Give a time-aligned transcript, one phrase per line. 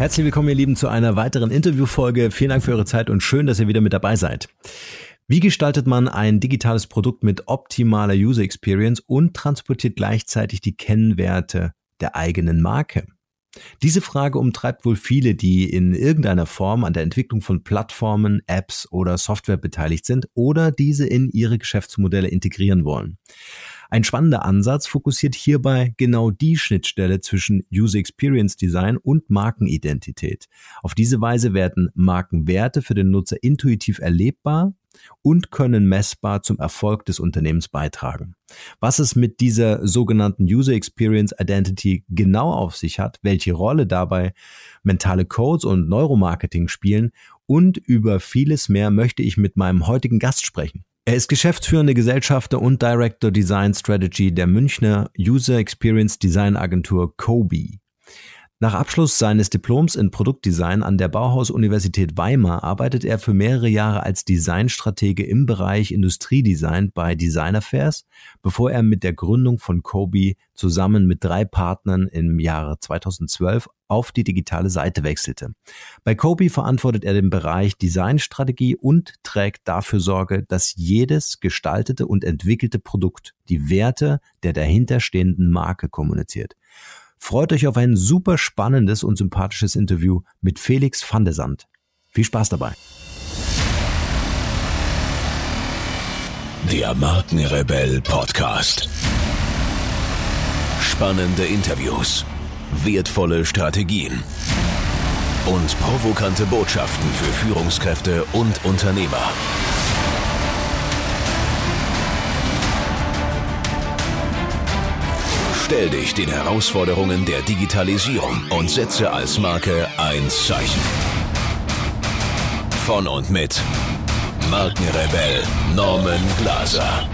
[0.00, 2.30] Herzlich willkommen, ihr Lieben, zu einer weiteren Interviewfolge.
[2.30, 4.48] Vielen Dank für eure Zeit und schön, dass ihr wieder mit dabei seid.
[5.26, 11.72] Wie gestaltet man ein digitales Produkt mit optimaler User Experience und transportiert gleichzeitig die Kennwerte
[12.00, 13.08] der eigenen Marke?
[13.82, 18.86] Diese Frage umtreibt wohl viele, die in irgendeiner Form an der Entwicklung von Plattformen, Apps
[18.92, 23.18] oder Software beteiligt sind oder diese in ihre Geschäftsmodelle integrieren wollen.
[23.90, 30.46] Ein spannender Ansatz fokussiert hierbei genau die Schnittstelle zwischen User Experience Design und Markenidentität.
[30.82, 34.74] Auf diese Weise werden Markenwerte für den Nutzer intuitiv erlebbar
[35.22, 38.34] und können messbar zum Erfolg des Unternehmens beitragen.
[38.78, 44.34] Was es mit dieser sogenannten User Experience Identity genau auf sich hat, welche Rolle dabei
[44.82, 47.12] mentale Codes und Neuromarketing spielen
[47.46, 50.84] und über vieles mehr möchte ich mit meinem heutigen Gast sprechen.
[51.08, 57.78] Er ist geschäftsführende Gesellschafter und Director Design Strategy der Münchner User Experience Design Agentur Kobe.
[58.60, 64.02] Nach Abschluss seines Diploms in Produktdesign an der Bauhaus-Universität Weimar arbeitet er für mehrere Jahre
[64.02, 68.04] als Designstratege im Bereich Industriedesign bei Design Affairs,
[68.42, 74.10] bevor er mit der Gründung von Kobe zusammen mit drei Partnern im Jahre 2012 auf
[74.10, 75.54] die digitale Seite wechselte.
[76.02, 82.24] Bei Kobe verantwortet er den Bereich Designstrategie und trägt dafür Sorge, dass jedes gestaltete und
[82.24, 86.56] entwickelte Produkt die Werte der dahinterstehenden Marke kommuniziert.
[87.18, 91.66] Freut euch auf ein super spannendes und sympathisches Interview mit Felix van der Sand.
[92.08, 92.72] Viel Spaß dabei.
[96.72, 98.88] Der Markenrebell Podcast.
[100.80, 102.24] Spannende Interviews,
[102.84, 104.22] wertvolle Strategien
[105.46, 109.32] und provokante Botschaften für Führungskräfte und Unternehmer.
[115.70, 120.80] Stell dich den Herausforderungen der Digitalisierung und setze als Marke ein Zeichen.
[122.86, 123.60] Von und mit
[124.50, 125.42] Markenrebell
[125.76, 127.06] Norman Glaser.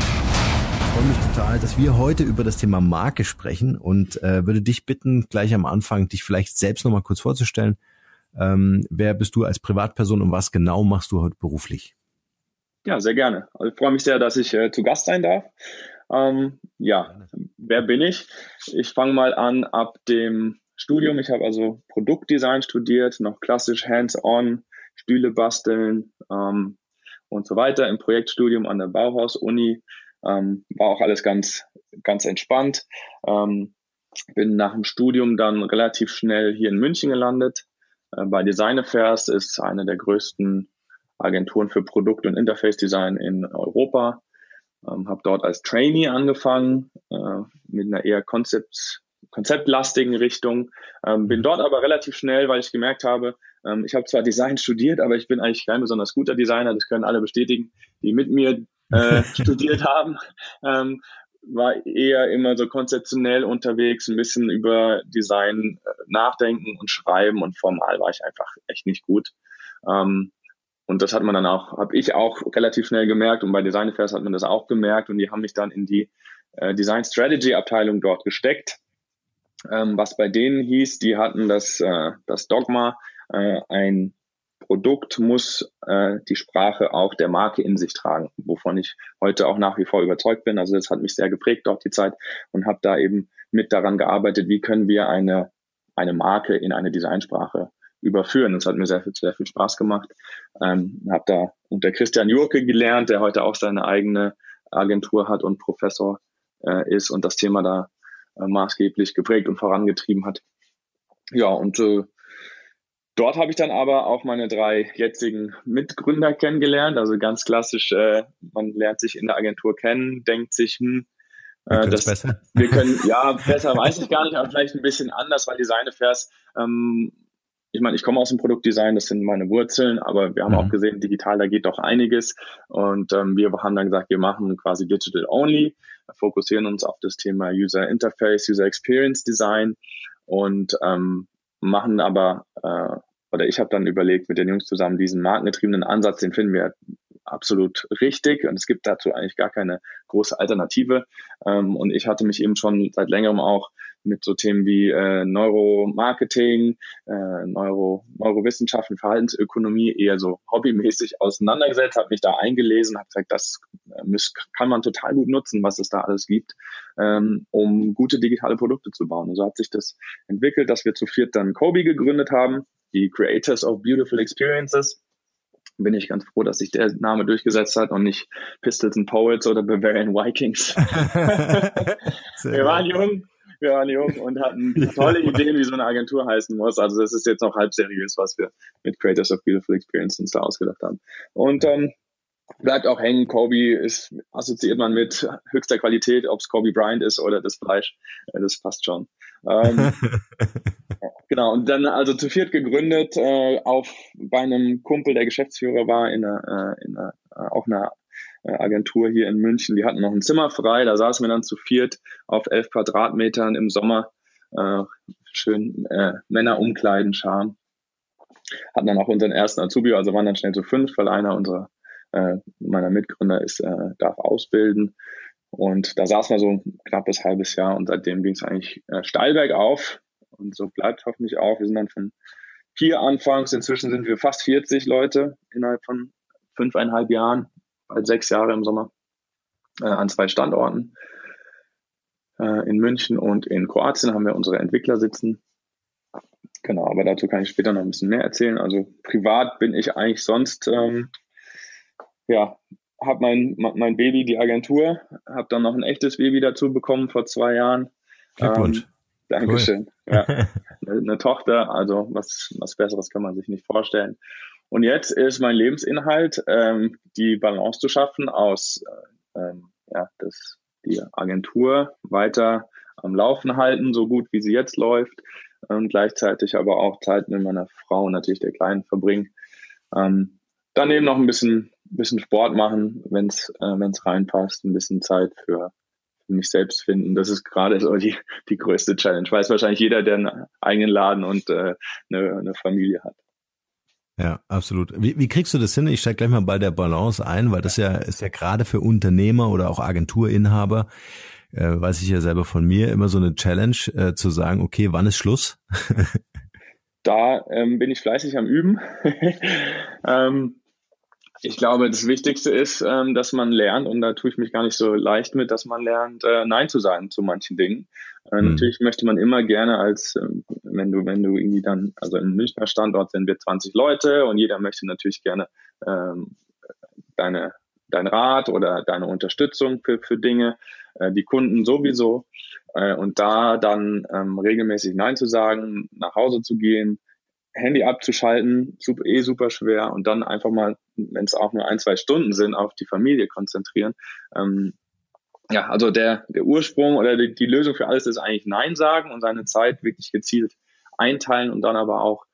[0.78, 4.62] Ich freue mich total, dass wir heute über das Thema Marke sprechen und äh, würde
[4.62, 7.76] dich bitten, gleich am Anfang dich vielleicht selbst nochmal kurz vorzustellen.
[8.38, 11.96] Ähm, wer bist du als Privatperson und was genau machst du heute beruflich?
[12.86, 13.48] Ja, sehr gerne.
[13.54, 15.42] Also ich freue mich sehr, dass ich äh, zu Gast sein darf.
[16.12, 17.26] Ähm, ja,
[17.56, 18.26] wer bin ich?
[18.66, 21.18] Ich fange mal an ab dem Studium.
[21.18, 26.78] Ich habe also Produktdesign studiert, noch klassisch hands-on, Stühle basteln ähm,
[27.28, 29.82] und so weiter im Projektstudium an der Bauhaus-Uni.
[30.26, 31.64] Ähm, war auch alles ganz,
[32.02, 32.86] ganz entspannt.
[33.26, 33.74] Ähm,
[34.34, 37.64] bin nach dem Studium dann relativ schnell hier in München gelandet.
[38.16, 40.70] Äh, bei Design Affairs ist eine der größten
[41.18, 44.22] Agenturen für Produkt- und Interface-Design in Europa.
[44.88, 49.00] Ähm, habe dort als Trainee angefangen, äh, mit einer eher Konzept,
[49.30, 50.70] konzeptlastigen Richtung.
[51.06, 53.36] Ähm, bin dort aber relativ schnell, weil ich gemerkt habe,
[53.66, 56.74] ähm, ich habe zwar Design studiert, aber ich bin eigentlich kein besonders guter Designer.
[56.74, 57.72] Das können alle bestätigen,
[58.02, 60.18] die mit mir äh, studiert haben.
[60.64, 61.00] Ähm,
[61.46, 67.58] war eher immer so konzeptionell unterwegs, ein bisschen über Design äh, nachdenken und schreiben und
[67.58, 69.28] formal war ich einfach echt nicht gut.
[69.86, 70.32] Ähm,
[70.86, 73.88] und das hat man dann auch, habe ich auch relativ schnell gemerkt und bei Design
[73.88, 76.10] Affairs hat man das auch gemerkt und die haben mich dann in die
[76.52, 78.78] äh, Design Strategy Abteilung dort gesteckt.
[79.70, 82.98] Ähm, was bei denen hieß, die hatten das, äh, das Dogma,
[83.32, 84.12] äh, ein
[84.60, 89.58] Produkt muss äh, die Sprache auch der Marke in sich tragen, wovon ich heute auch
[89.58, 90.58] nach wie vor überzeugt bin.
[90.58, 92.14] Also das hat mich sehr geprägt dort die Zeit
[92.52, 95.50] und habe da eben mit daran gearbeitet, wie können wir eine,
[95.96, 97.70] eine Marke in eine Designsprache
[98.04, 98.52] überführen.
[98.52, 100.10] Das hat mir sehr viel, sehr viel Spaß gemacht.
[100.62, 104.34] Ähm, habe da unter Christian Jurke gelernt, der heute auch seine eigene
[104.70, 106.20] Agentur hat und Professor
[106.66, 107.88] äh, ist und das Thema da
[108.36, 110.40] äh, maßgeblich geprägt und vorangetrieben hat.
[111.32, 112.02] Ja, und äh,
[113.16, 116.98] dort habe ich dann aber auch meine drei jetzigen Mitgründer kennengelernt.
[116.98, 121.06] Also ganz klassisch, äh, man lernt sich in der Agentur kennen, denkt sich, hm,
[121.66, 122.40] wir, äh, das, besser.
[122.52, 125.88] wir können, ja, besser weiß ich gar nicht, aber vielleicht ein bisschen anders, weil Design
[125.88, 127.12] Affairs ähm,
[127.74, 130.58] ich meine, ich komme aus dem Produktdesign, das sind meine Wurzeln, aber wir haben mhm.
[130.58, 132.36] auch gesehen, digital, da geht doch einiges.
[132.68, 135.74] Und ähm, wir haben dann gesagt, wir machen quasi Digital Only,
[136.16, 139.74] fokussieren uns auf das Thema User Interface, User Experience Design
[140.24, 141.26] und ähm,
[141.60, 142.96] machen aber, äh,
[143.32, 146.74] oder ich habe dann überlegt mit den Jungs zusammen, diesen markengetriebenen Ansatz, den finden wir
[147.24, 151.06] absolut richtig und es gibt dazu eigentlich gar keine große Alternative.
[151.44, 153.70] Ähm, und ich hatte mich eben schon seit längerem auch
[154.04, 162.08] mit so Themen wie äh, Neuromarketing, äh, Neuro, Neurowissenschaften, Verhaltensökonomie eher so hobbymäßig auseinandergesetzt, habe
[162.10, 163.60] mich da eingelesen, habe gesagt, das
[163.90, 166.52] äh, muss, kann man total gut nutzen, was es da alles gibt,
[166.98, 169.28] ähm, um gute digitale Produkte zu bauen.
[169.28, 169.96] Und so hat sich das
[170.28, 175.02] entwickelt, dass wir zu viert dann Kobe gegründet haben, die Creators of Beautiful Experiences
[175.78, 178.28] bin ich ganz froh, dass sich der Name durchgesetzt hat und nicht
[178.62, 180.74] Pistols and Poets oder Bavarian Vikings.
[182.44, 183.24] wir waren jung,
[183.70, 186.78] waren jung und hatten tolle Ideen, wie so eine Agentur heißen muss.
[186.78, 188.50] Also das ist jetzt noch halb seriös, was wir
[188.82, 191.00] mit Creators of Beautiful Experiences da ausgedacht haben.
[191.32, 191.92] Und ähm,
[192.58, 193.26] bleibt auch hängen.
[193.26, 197.96] Kobe ist assoziiert man mit höchster Qualität, ob es Kobe Bryant ist oder das Fleisch.
[198.32, 199.08] Das passt schon.
[199.48, 199.92] Ähm,
[201.28, 206.10] genau, und dann also zu viert gegründet, äh, auf bei einem Kumpel, der Geschäftsführer war
[206.10, 208.03] in einer, äh, in einer äh, auch einer äh,
[208.44, 209.76] Agentur hier in München.
[209.76, 213.54] Die hatten noch ein Zimmer frei, da saßen wir dann zu viert auf elf Quadratmetern
[213.54, 214.10] im Sommer.
[214.56, 214.82] Äh,
[215.32, 217.56] schön äh, Männer umkleiden, Charme.
[218.76, 221.70] Hatten dann auch unseren ersten Azubi, also waren dann schnell zu fünf, weil einer unserer
[222.12, 224.94] äh, meiner Mitgründer ist, äh, darf ausbilden.
[225.50, 229.02] Und da saßen wir so ein knappes halbes Jahr und seitdem ging es eigentlich äh,
[229.04, 230.00] steil bergauf
[230.30, 231.60] und so bleibt hoffentlich auch.
[231.60, 232.12] Wir sind dann von
[232.76, 236.12] vier anfangs, inzwischen sind wir fast 40 Leute innerhalb von
[236.56, 237.46] fünfeinhalb Jahren,
[237.94, 238.90] bald sechs Jahre im Sommer,
[239.80, 240.94] äh, an zwei Standorten.
[242.38, 245.42] Äh, in München und in Kroatien haben wir unsere Entwickler sitzen.
[246.62, 248.58] Genau, aber dazu kann ich später noch ein bisschen mehr erzählen.
[248.58, 251.10] Also privat bin ich eigentlich sonst ähm,
[252.26, 252.56] ja,
[253.00, 257.26] habe mein, mein Baby, die Agentur, habe dann noch ein echtes Baby dazu bekommen vor
[257.26, 257.90] zwei Jahren.
[258.36, 258.78] Glückwunsch.
[258.78, 258.84] Ähm,
[259.28, 259.90] Dankeschön.
[260.06, 260.14] Cool.
[260.14, 260.24] Ja,
[260.86, 264.16] eine, eine, Tochter, also was, was Besseres kann man sich nicht vorstellen.
[264.68, 268.82] Und jetzt ist mein Lebensinhalt, ähm, die Balance zu schaffen aus,
[269.34, 274.76] äh, ähm, ja, das, die Agentur weiter am Laufen halten, so gut wie sie jetzt
[274.76, 275.20] läuft,
[275.68, 279.34] und gleichzeitig aber auch Zeit mit meiner Frau, natürlich der Kleinen, verbringen.
[279.94, 280.40] Ähm,
[280.74, 285.32] daneben noch ein bisschen bisschen Sport machen, wenn es äh, wenn's reinpasst, ein bisschen Zeit
[285.44, 285.72] für,
[286.26, 287.14] für mich selbst finden.
[287.14, 288.16] Das ist gerade so die,
[288.48, 289.30] die größte Challenge.
[289.30, 291.74] Weiß wahrscheinlich jeder, der einen eigenen Laden und äh,
[292.10, 293.16] eine, eine Familie hat.
[294.16, 294.92] Ja, absolut.
[294.96, 295.88] Wie, wie kriegst du das hin?
[295.88, 298.80] Ich steige gleich mal bei der Balance ein, weil das ja ist ja gerade für
[298.80, 300.86] Unternehmer oder auch Agenturinhaber,
[301.52, 304.92] äh, weiß ich ja selber von mir, immer so eine Challenge, äh, zu sagen, okay,
[304.92, 305.58] wann ist Schluss?
[307.02, 308.78] da ähm, bin ich fleißig am Üben.
[310.06, 310.60] ähm,
[311.42, 314.62] ich glaube, das Wichtigste ist, ähm, dass man lernt, und da tue ich mich gar
[314.62, 317.88] nicht so leicht mit, dass man lernt, äh, Nein zu sagen zu manchen Dingen.
[318.30, 318.50] Äh, mhm.
[318.50, 320.26] Natürlich möchte man immer gerne als, äh,
[320.62, 324.38] wenn du, wenn du irgendwie dann, also im Münchner Standort sind wir 20 Leute und
[324.38, 325.48] jeder möchte natürlich gerne
[325.86, 326.36] ähm,
[327.16, 327.52] deine,
[327.88, 330.56] dein Rat oder deine Unterstützung für, für Dinge,
[330.94, 332.26] äh, die Kunden sowieso.
[332.74, 336.98] Äh, und da dann ähm, regelmäßig Nein zu sagen, nach Hause zu gehen,
[337.54, 341.78] Handy abzuschalten, super, eh super schwer und dann einfach mal, wenn es auch nur ein,
[341.78, 343.94] zwei Stunden sind, auf die Familie konzentrieren.
[344.34, 344.74] Ähm,
[345.50, 349.12] ja, also der, der Ursprung oder die, die Lösung für alles ist eigentlich Nein sagen
[349.12, 350.54] und seine Zeit wirklich gezielt
[350.96, 352.24] einteilen und dann aber auch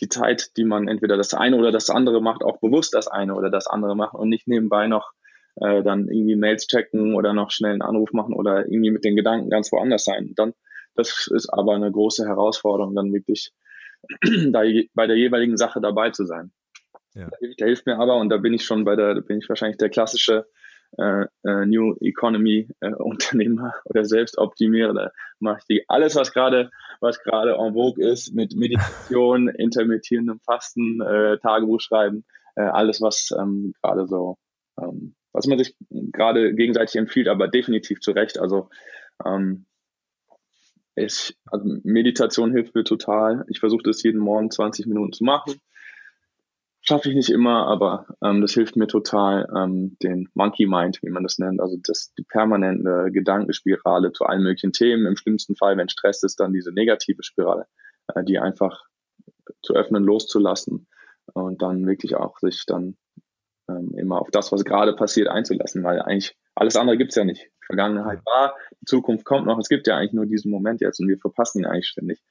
[0.00, 3.34] die Zeit, die man entweder das eine oder das andere macht, auch bewusst das eine
[3.34, 5.12] oder das andere machen und nicht nebenbei noch
[5.56, 9.16] äh, dann irgendwie Mails checken oder noch schnell einen Anruf machen oder irgendwie mit den
[9.16, 10.32] Gedanken ganz woanders sein.
[10.34, 10.52] Dann,
[10.94, 13.52] das ist aber eine große Herausforderung, dann wirklich
[14.50, 14.62] da
[14.94, 16.52] bei der jeweiligen Sache dabei zu sein.
[17.14, 17.30] Ja.
[17.60, 19.78] Der hilft mir aber, und da bin ich schon bei der, da bin ich wahrscheinlich
[19.78, 20.46] der klassische
[20.98, 25.12] äh, äh, New Economy äh, Unternehmer oder Selbstoptimierer.
[25.38, 26.70] Mache ich die, alles, was gerade
[27.00, 32.24] was gerade en vogue ist, mit Meditation, intermittierendem Fasten, äh, Tagebuch schreiben,
[32.56, 34.36] äh, alles, was ähm, gerade so,
[34.80, 38.38] ähm, was man sich gerade gegenseitig empfiehlt, aber definitiv zu Recht.
[38.38, 38.68] Also
[39.24, 39.66] ähm,
[40.96, 43.44] ich, also Meditation hilft mir total.
[43.48, 45.54] Ich versuche das jeden Morgen 20 Minuten zu machen.
[46.86, 51.08] Schaffe ich nicht immer, aber ähm, das hilft mir total, ähm, den Monkey Mind, wie
[51.08, 55.06] man das nennt, also das die permanente Gedankenspirale zu allen möglichen Themen.
[55.06, 57.66] Im schlimmsten Fall, wenn Stress ist, dann diese negative Spirale,
[58.14, 58.84] äh, die einfach
[59.62, 60.86] zu öffnen, loszulassen
[61.32, 62.98] und dann wirklich auch sich dann
[63.66, 67.48] ähm, immer auf das, was gerade passiert, einzulassen, weil eigentlich alles andere gibt's ja nicht.
[67.64, 69.58] Vergangenheit war, die Zukunft kommt noch.
[69.58, 72.22] Es gibt ja eigentlich nur diesen Moment jetzt und wir verpassen ihn eigentlich ständig.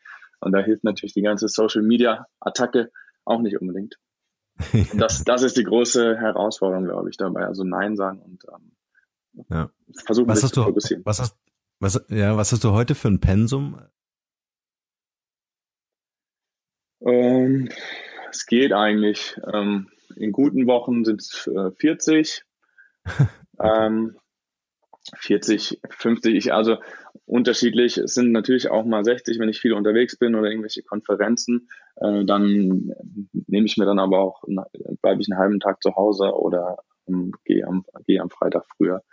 [0.42, 2.92] Und da hilft natürlich die ganze Social Media Attacke
[3.26, 3.96] auch nicht unbedingt.
[4.74, 7.46] Und das, das ist die große Herausforderung, glaube ich, dabei.
[7.46, 9.70] Also Nein sagen und ähm, ja.
[10.06, 11.04] versuchen, was hast zu fokussieren.
[11.06, 11.38] Was hast,
[11.80, 13.80] was, ja, was hast du heute für ein Pensum?
[17.02, 17.70] Ähm,
[18.30, 19.40] es geht eigentlich.
[19.52, 22.46] Ähm, in guten Wochen sind es äh, 40.
[23.60, 24.18] ähm,
[25.16, 26.78] 40, 50, also
[27.26, 27.98] unterschiedlich.
[27.98, 31.70] Es sind natürlich auch mal 60, wenn ich viel unterwegs bin oder irgendwelche Konferenzen.
[31.98, 32.94] Äh, dann
[33.48, 34.44] nehme ich mir dann aber auch,
[35.02, 39.04] bleibe ich einen halben Tag zu Hause oder ähm, gehe am, gehe am Freitag früher.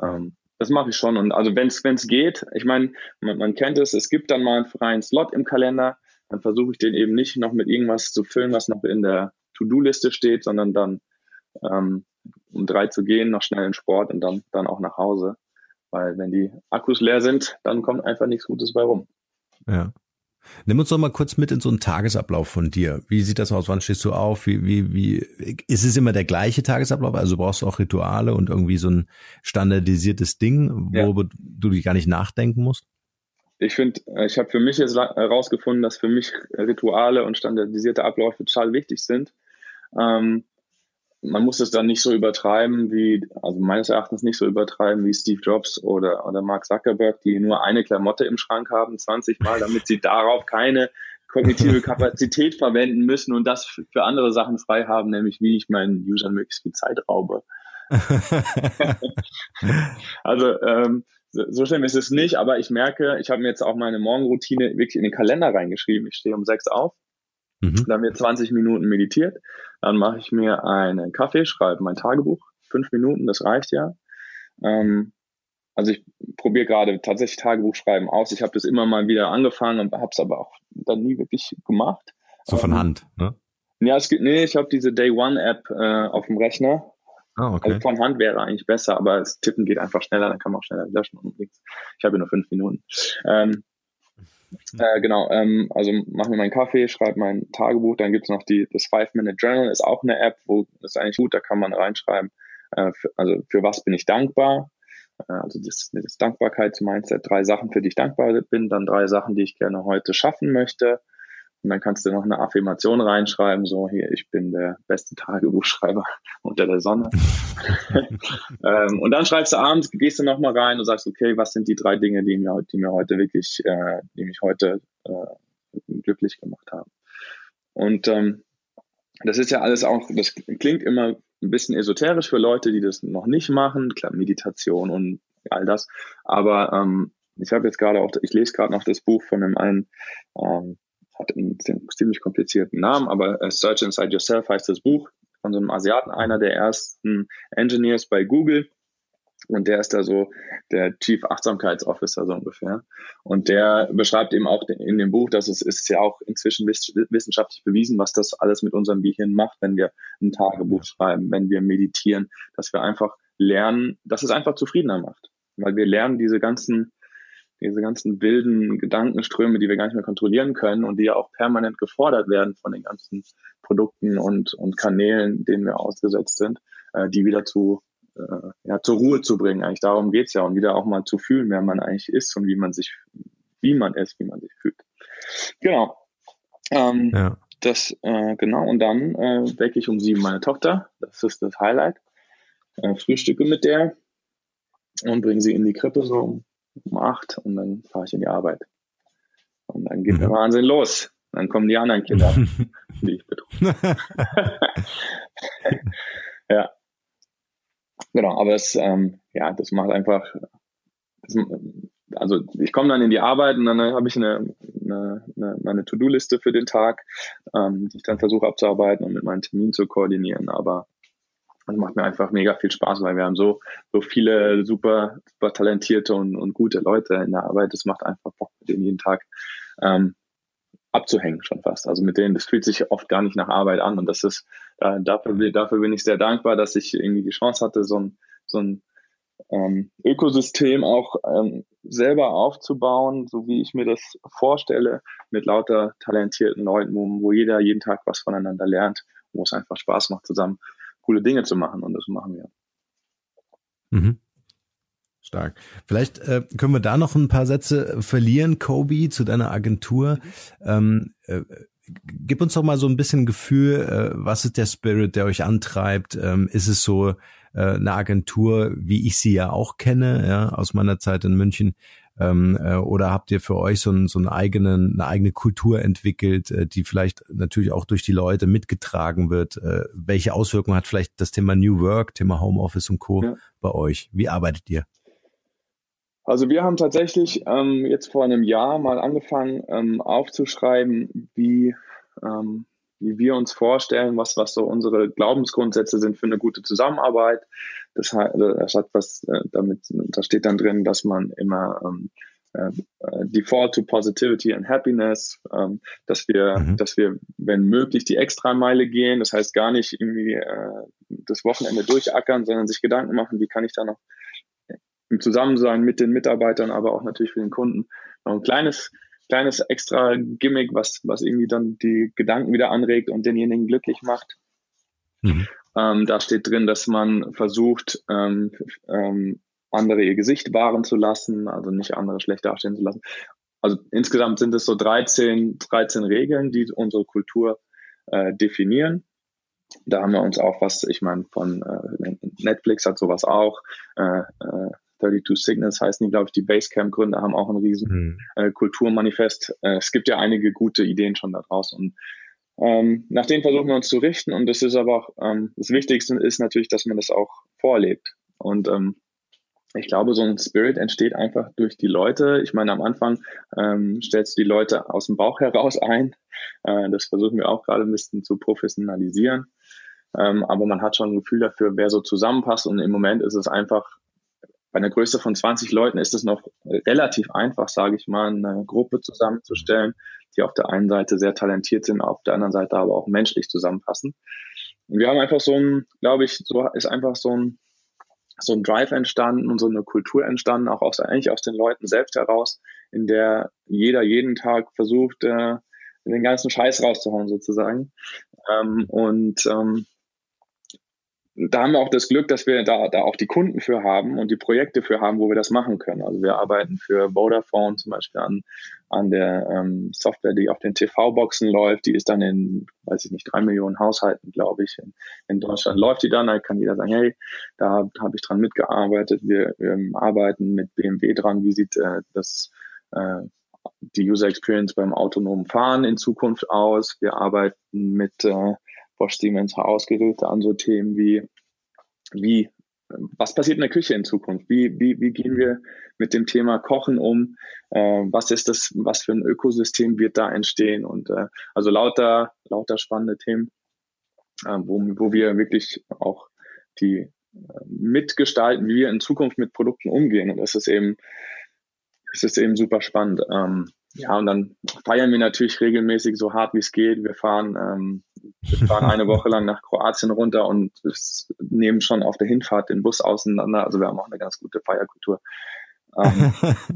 [0.00, 1.16] Ähm, das mache ich schon.
[1.16, 4.58] Und also wenn es geht, ich meine, man, man kennt es, es gibt dann mal
[4.58, 5.98] einen freien Slot im Kalender,
[6.28, 9.32] dann versuche ich den eben nicht noch mit irgendwas zu füllen, was noch in der
[9.54, 11.00] To-Do-Liste steht, sondern dann
[11.62, 12.04] ähm,
[12.52, 15.36] um drei zu gehen, noch schnell in Sport und dann, dann auch nach Hause.
[15.90, 19.06] Weil wenn die Akkus leer sind, dann kommt einfach nichts Gutes bei rum.
[19.66, 19.92] Ja.
[20.64, 23.02] Nimm uns doch mal kurz mit in so einen Tagesablauf von dir.
[23.08, 23.68] Wie sieht das aus?
[23.68, 24.46] Wann stehst du auf?
[24.46, 25.18] Wie, wie, wie,
[25.68, 27.14] ist es immer der gleiche Tagesablauf?
[27.14, 29.08] Also brauchst du auch Rituale und irgendwie so ein
[29.42, 31.28] standardisiertes Ding, wo ja.
[31.38, 32.86] du dich gar nicht nachdenken musst?
[33.58, 38.44] Ich finde, ich habe für mich jetzt herausgefunden, dass für mich Rituale und standardisierte Abläufe
[38.44, 39.32] total wichtig sind.
[39.98, 40.44] Ähm,
[41.22, 45.14] man muss es dann nicht so übertreiben wie, also meines Erachtens nicht so übertreiben wie
[45.14, 49.60] Steve Jobs oder, oder Mark Zuckerberg, die nur eine Klamotte im Schrank haben, 20 Mal,
[49.60, 50.90] damit sie darauf keine
[51.28, 56.04] kognitive Kapazität verwenden müssen und das für andere Sachen frei haben, nämlich wie ich meinen
[56.08, 57.44] Usern möglichst viel Zeit raube.
[60.24, 63.62] also ähm, so, so schlimm ist es nicht, aber ich merke, ich habe mir jetzt
[63.62, 66.08] auch meine Morgenroutine wirklich in den Kalender reingeschrieben.
[66.08, 66.94] Ich stehe um sechs auf,
[67.62, 67.84] mhm.
[67.86, 69.38] dann wird 20 Minuten meditiert,
[69.80, 72.40] dann mache ich mir einen Kaffee, schreibe mein Tagebuch,
[72.70, 73.94] fünf Minuten, das reicht ja.
[74.62, 75.12] Ähm,
[75.74, 76.04] also ich
[76.36, 78.32] probiere gerade tatsächlich Tagebuch schreiben aus.
[78.32, 81.56] Ich habe das immer mal wieder angefangen und habe es aber auch dann nie wirklich
[81.64, 82.12] gemacht.
[82.44, 83.34] So von ähm, Hand, ne?
[83.80, 86.92] Ja, es gibt, nee, ich habe diese Day One App äh, auf dem Rechner.
[87.34, 87.72] Ah, okay.
[87.72, 90.60] Also von Hand wäre eigentlich besser, aber das Tippen geht einfach schneller, dann kann man
[90.60, 91.60] auch schneller löschen und nichts.
[91.98, 92.84] Ich habe nur fünf Minuten.
[93.26, 93.64] Ähm,
[94.78, 98.66] äh, genau, ähm, also mache mir meinen Kaffee, schreibe mein Tagebuch, dann gibt's noch die,
[98.72, 102.30] das Five-Minute-Journal, ist auch eine App, wo ist eigentlich gut, da kann man reinschreiben,
[102.72, 104.70] äh, für, also für was bin ich dankbar,
[105.28, 109.34] äh, also das, das Dankbarkeitsmindset, drei Sachen, für die ich dankbar bin, dann drei Sachen,
[109.34, 111.00] die ich gerne heute schaffen möchte,
[111.62, 116.04] und dann kannst du noch eine Affirmation reinschreiben, so hier, ich bin der beste Tagebuchschreiber
[116.42, 117.08] unter der Sonne.
[118.64, 121.68] ähm, und dann schreibst du abends, gehst du nochmal rein und sagst, okay, was sind
[121.68, 126.40] die drei Dinge, die mir, die mir heute wirklich, äh, die mich heute äh, glücklich
[126.40, 126.90] gemacht haben.
[127.74, 128.42] Und ähm,
[129.24, 133.02] das ist ja alles auch, das klingt immer ein bisschen esoterisch für Leute, die das
[133.02, 135.86] noch nicht machen, klar, Meditation und all das.
[136.24, 139.56] Aber ähm, ich habe jetzt gerade auch, ich lese gerade noch das Buch von einem
[139.56, 139.88] einen
[140.36, 140.78] ähm,
[141.18, 141.58] hat einen
[141.94, 146.10] ziemlich komplizierten Namen, aber äh, Search Inside Yourself heißt das Buch von so einem Asiaten,
[146.10, 148.68] einer der ersten Engineers bei Google.
[149.48, 150.30] Und der ist da so
[150.70, 152.84] der Chief Achtsamkeitsofficer so ungefähr.
[153.24, 157.64] Und der beschreibt eben auch in dem Buch, dass es ist ja auch inzwischen wissenschaftlich
[157.64, 159.90] bewiesen, was das alles mit unserem Gehirn macht, wenn wir
[160.20, 165.30] ein Tagebuch schreiben, wenn wir meditieren, dass wir einfach lernen, dass es einfach zufriedener macht.
[165.56, 166.92] Weil wir lernen diese ganzen
[167.62, 171.32] diese ganzen wilden Gedankenströme, die wir gar nicht mehr kontrollieren können und die ja auch
[171.32, 173.24] permanent gefordert werden von den ganzen
[173.62, 176.58] Produkten und, und Kanälen, denen wir ausgesetzt sind,
[176.92, 177.82] äh, die wieder zu,
[178.16, 179.62] äh, ja, zur Ruhe zu bringen.
[179.62, 182.46] Eigentlich darum geht's ja und wieder auch mal zu fühlen, wer man eigentlich ist und
[182.46, 182.94] wie man sich,
[183.60, 184.80] wie man ist, wie man sich fühlt.
[185.60, 185.96] Genau.
[186.70, 187.38] Ähm, ja.
[187.60, 190.90] Das, äh, genau, und dann äh, wecke ich um sieben meine Tochter.
[190.98, 191.96] Das ist das Highlight.
[192.76, 193.96] Äh, frühstücke mit der
[195.04, 196.44] und bringe sie in die Krippe so um
[196.84, 198.60] um acht und dann fahre ich in die Arbeit.
[199.66, 200.20] Und dann geht mhm.
[200.20, 201.10] der Wahnsinn los.
[201.32, 202.34] Dann kommen die anderen Kinder,
[203.00, 203.74] die ich betreue.
[206.48, 206.70] ja.
[208.12, 210.22] Genau, aber es, ähm, ja, das macht einfach,
[211.22, 211.36] das,
[212.16, 215.84] also ich komme dann in die Arbeit und dann habe ich eine, eine, eine meine
[215.86, 217.02] To-Do-Liste für den Tag,
[217.54, 220.50] ähm, die ich dann versuche abzuarbeiten und mit meinen Terminen zu koordinieren.
[220.50, 220.86] Aber
[221.66, 223.60] das macht mir einfach mega viel Spaß, weil wir haben so,
[223.92, 227.72] so viele super, super talentierte und, und gute Leute in der Arbeit.
[227.72, 229.22] Es macht einfach Bock, mit denen jeden Tag
[229.80, 230.14] ähm,
[230.92, 231.88] abzuhängen schon fast.
[231.88, 233.98] Also mit denen, das fühlt sich oft gar nicht nach Arbeit an.
[233.98, 234.46] Und das ist,
[234.78, 238.18] äh, dafür, dafür bin ich sehr dankbar, dass ich irgendwie die Chance hatte, so ein,
[238.46, 238.82] so ein
[239.50, 244.00] ähm, Ökosystem auch ähm, selber aufzubauen, so wie ich mir das
[244.38, 249.02] vorstelle, mit lauter talentierten Leuten, wo jeder jeden Tag was voneinander lernt,
[249.32, 250.58] wo es einfach Spaß macht, zusammen
[251.02, 252.50] coole Dinge zu machen und das machen wir.
[253.90, 254.18] Mhm.
[255.20, 255.56] Stark.
[255.86, 260.18] Vielleicht äh, können wir da noch ein paar Sätze verlieren, Kobe, zu deiner Agentur.
[260.60, 261.42] Ähm, äh,
[262.04, 265.44] gib uns doch mal so ein bisschen Gefühl, äh, was ist der Spirit, der euch
[265.44, 266.16] antreibt?
[266.16, 267.14] Ähm, ist es so
[267.54, 271.74] äh, eine Agentur, wie ich sie ja auch kenne, ja, aus meiner Zeit in München,
[272.30, 275.82] ähm, äh, oder habt ihr für euch so, ein, so einen eigenen, eine eigene Kultur
[275.82, 279.56] entwickelt, äh, die vielleicht natürlich auch durch die Leute mitgetragen wird?
[279.56, 283.22] Äh, welche Auswirkungen hat vielleicht das Thema New Work, Thema Homeoffice und Co.
[283.22, 283.36] Ja.
[283.60, 284.08] bei euch?
[284.12, 284.84] Wie arbeitet ihr?
[286.24, 291.74] Also wir haben tatsächlich ähm, jetzt vor einem Jahr mal angefangen ähm, aufzuschreiben, wie,
[292.22, 292.64] ähm,
[293.00, 297.40] wie wir uns vorstellen, was, was so unsere Glaubensgrundsätze sind für eine gute Zusammenarbeit.
[297.94, 302.10] Das, hat, das hat was äh, damit, da steht dann drin, dass man immer ähm,
[302.54, 302.70] äh,
[303.24, 306.76] Default to Positivity and Happiness, ähm, dass wir, mhm.
[306.76, 309.20] dass wir, wenn möglich, die Extrameile gehen.
[309.20, 313.64] Das heißt gar nicht irgendwie äh, das Wochenende durchackern, sondern sich Gedanken machen, wie kann
[313.64, 313.98] ich da noch
[315.12, 317.86] im Zusammensein mit den Mitarbeitern, aber auch natürlich für den Kunden
[318.24, 318.90] noch ein kleines,
[319.28, 324.38] kleines extra Gimmick, was, was irgendwie dann die Gedanken wieder anregt und denjenigen glücklich macht.
[325.20, 325.46] Mhm.
[325.76, 328.52] Ähm, da steht drin, dass man versucht, ähm,
[328.88, 333.00] ähm, andere ihr Gesicht wahren zu lassen, also nicht andere schlecht dastehen zu lassen.
[333.62, 337.60] Also insgesamt sind es so 13, 13 Regeln, die unsere Kultur
[338.06, 339.04] äh, definieren.
[339.86, 343.62] Da haben wir uns auch was, ich meine, von äh, Netflix hat sowas auch.
[343.96, 348.18] Äh, äh, 32 Signals heißen die, glaube ich, die Basecamp-Gründer haben auch ein riesen mhm.
[348.36, 349.56] äh, Kulturmanifest.
[349.62, 351.94] Äh, es gibt ja einige gute Ideen schon da draußen und
[352.58, 355.70] ähm, nach denen versuchen wir uns zu richten und das ist aber auch, ähm, das
[355.70, 358.14] Wichtigste ist natürlich, dass man das auch vorlebt.
[358.38, 358.96] Und ähm,
[359.74, 362.40] ich glaube, so ein Spirit entsteht einfach durch die Leute.
[362.42, 363.22] Ich meine, am Anfang
[363.56, 366.14] ähm, stellst du die Leute aus dem Bauch heraus ein.
[366.64, 369.46] Äh, das versuchen wir auch gerade ein bisschen zu professionalisieren.
[370.18, 372.66] Ähm, aber man hat schon ein Gefühl dafür, wer so zusammenpasst.
[372.66, 373.88] Und im Moment ist es einfach,
[374.72, 378.64] bei einer Größe von 20 Leuten ist es noch relativ einfach, sage ich mal, eine
[378.66, 379.94] Gruppe zusammenzustellen,
[380.36, 383.48] die auf der einen Seite sehr talentiert sind, auf der anderen Seite aber auch menschlich
[383.48, 384.14] zusammenpassen.
[384.88, 387.58] Und wir haben einfach so ein, glaube ich, so ist einfach so ein
[388.38, 391.86] so ein Drive entstanden und so eine Kultur entstanden, auch aus, eigentlich aus den Leuten
[391.86, 392.60] selbst heraus,
[392.90, 395.56] in der jeder jeden Tag versucht, äh,
[396.04, 397.92] den ganzen Scheiß rauszuhauen sozusagen.
[398.50, 399.86] Ähm, und ähm,
[401.34, 404.18] da haben wir auch das Glück, dass wir da, da auch die Kunden für haben
[404.18, 406.02] und die Projekte für haben, wo wir das machen können.
[406.02, 408.42] Also wir arbeiten für Vodafone zum Beispiel an,
[408.90, 411.86] an der ähm, Software, die auf den TV-Boxen läuft.
[411.86, 414.76] Die ist dann in, weiß ich nicht, drei Millionen Haushalten, glaube ich.
[414.82, 414.92] In,
[415.26, 417.16] in Deutschland läuft die dann, da kann jeder sagen, hey,
[417.56, 419.22] da habe ich dran mitgearbeitet.
[419.22, 422.50] Wir ähm, arbeiten mit BMW dran, wie sieht äh, das
[422.90, 423.22] äh,
[423.80, 426.98] die User Experience beim autonomen Fahren in Zukunft aus.
[427.00, 428.54] Wir arbeiten mit äh,
[429.02, 431.28] Bosch Siemens Hausgeräte an so Themen wie,
[432.12, 432.48] wie,
[433.18, 434.48] was passiert in der Küche in Zukunft?
[434.48, 435.58] Wie, wie, wie gehen wir
[435.98, 437.34] mit dem Thema Kochen um?
[437.70, 437.80] Äh,
[438.12, 440.84] was ist das, was für ein Ökosystem wird da entstehen?
[440.84, 443.50] Und äh, also lauter, lauter spannende Themen,
[444.46, 446.28] äh, wo, wo wir wirklich auch
[446.80, 447.10] die äh,
[447.66, 450.30] mitgestalten, wie wir in Zukunft mit Produkten umgehen.
[450.30, 450.96] Und das ist eben,
[452.12, 453.20] das ist eben super spannend.
[453.32, 454.54] Ähm, ja, und dann
[454.86, 457.02] feiern wir natürlich regelmäßig so hart wie es geht.
[457.02, 458.04] Wir fahren, ähm,
[458.40, 460.72] wir fahren eine Woche lang nach Kroatien runter und
[461.40, 463.64] nehmen schon auf der Hinfahrt den Bus auseinander.
[463.64, 465.20] Also wir haben auch eine ganz gute Feierkultur.
[465.96, 466.32] Ähm,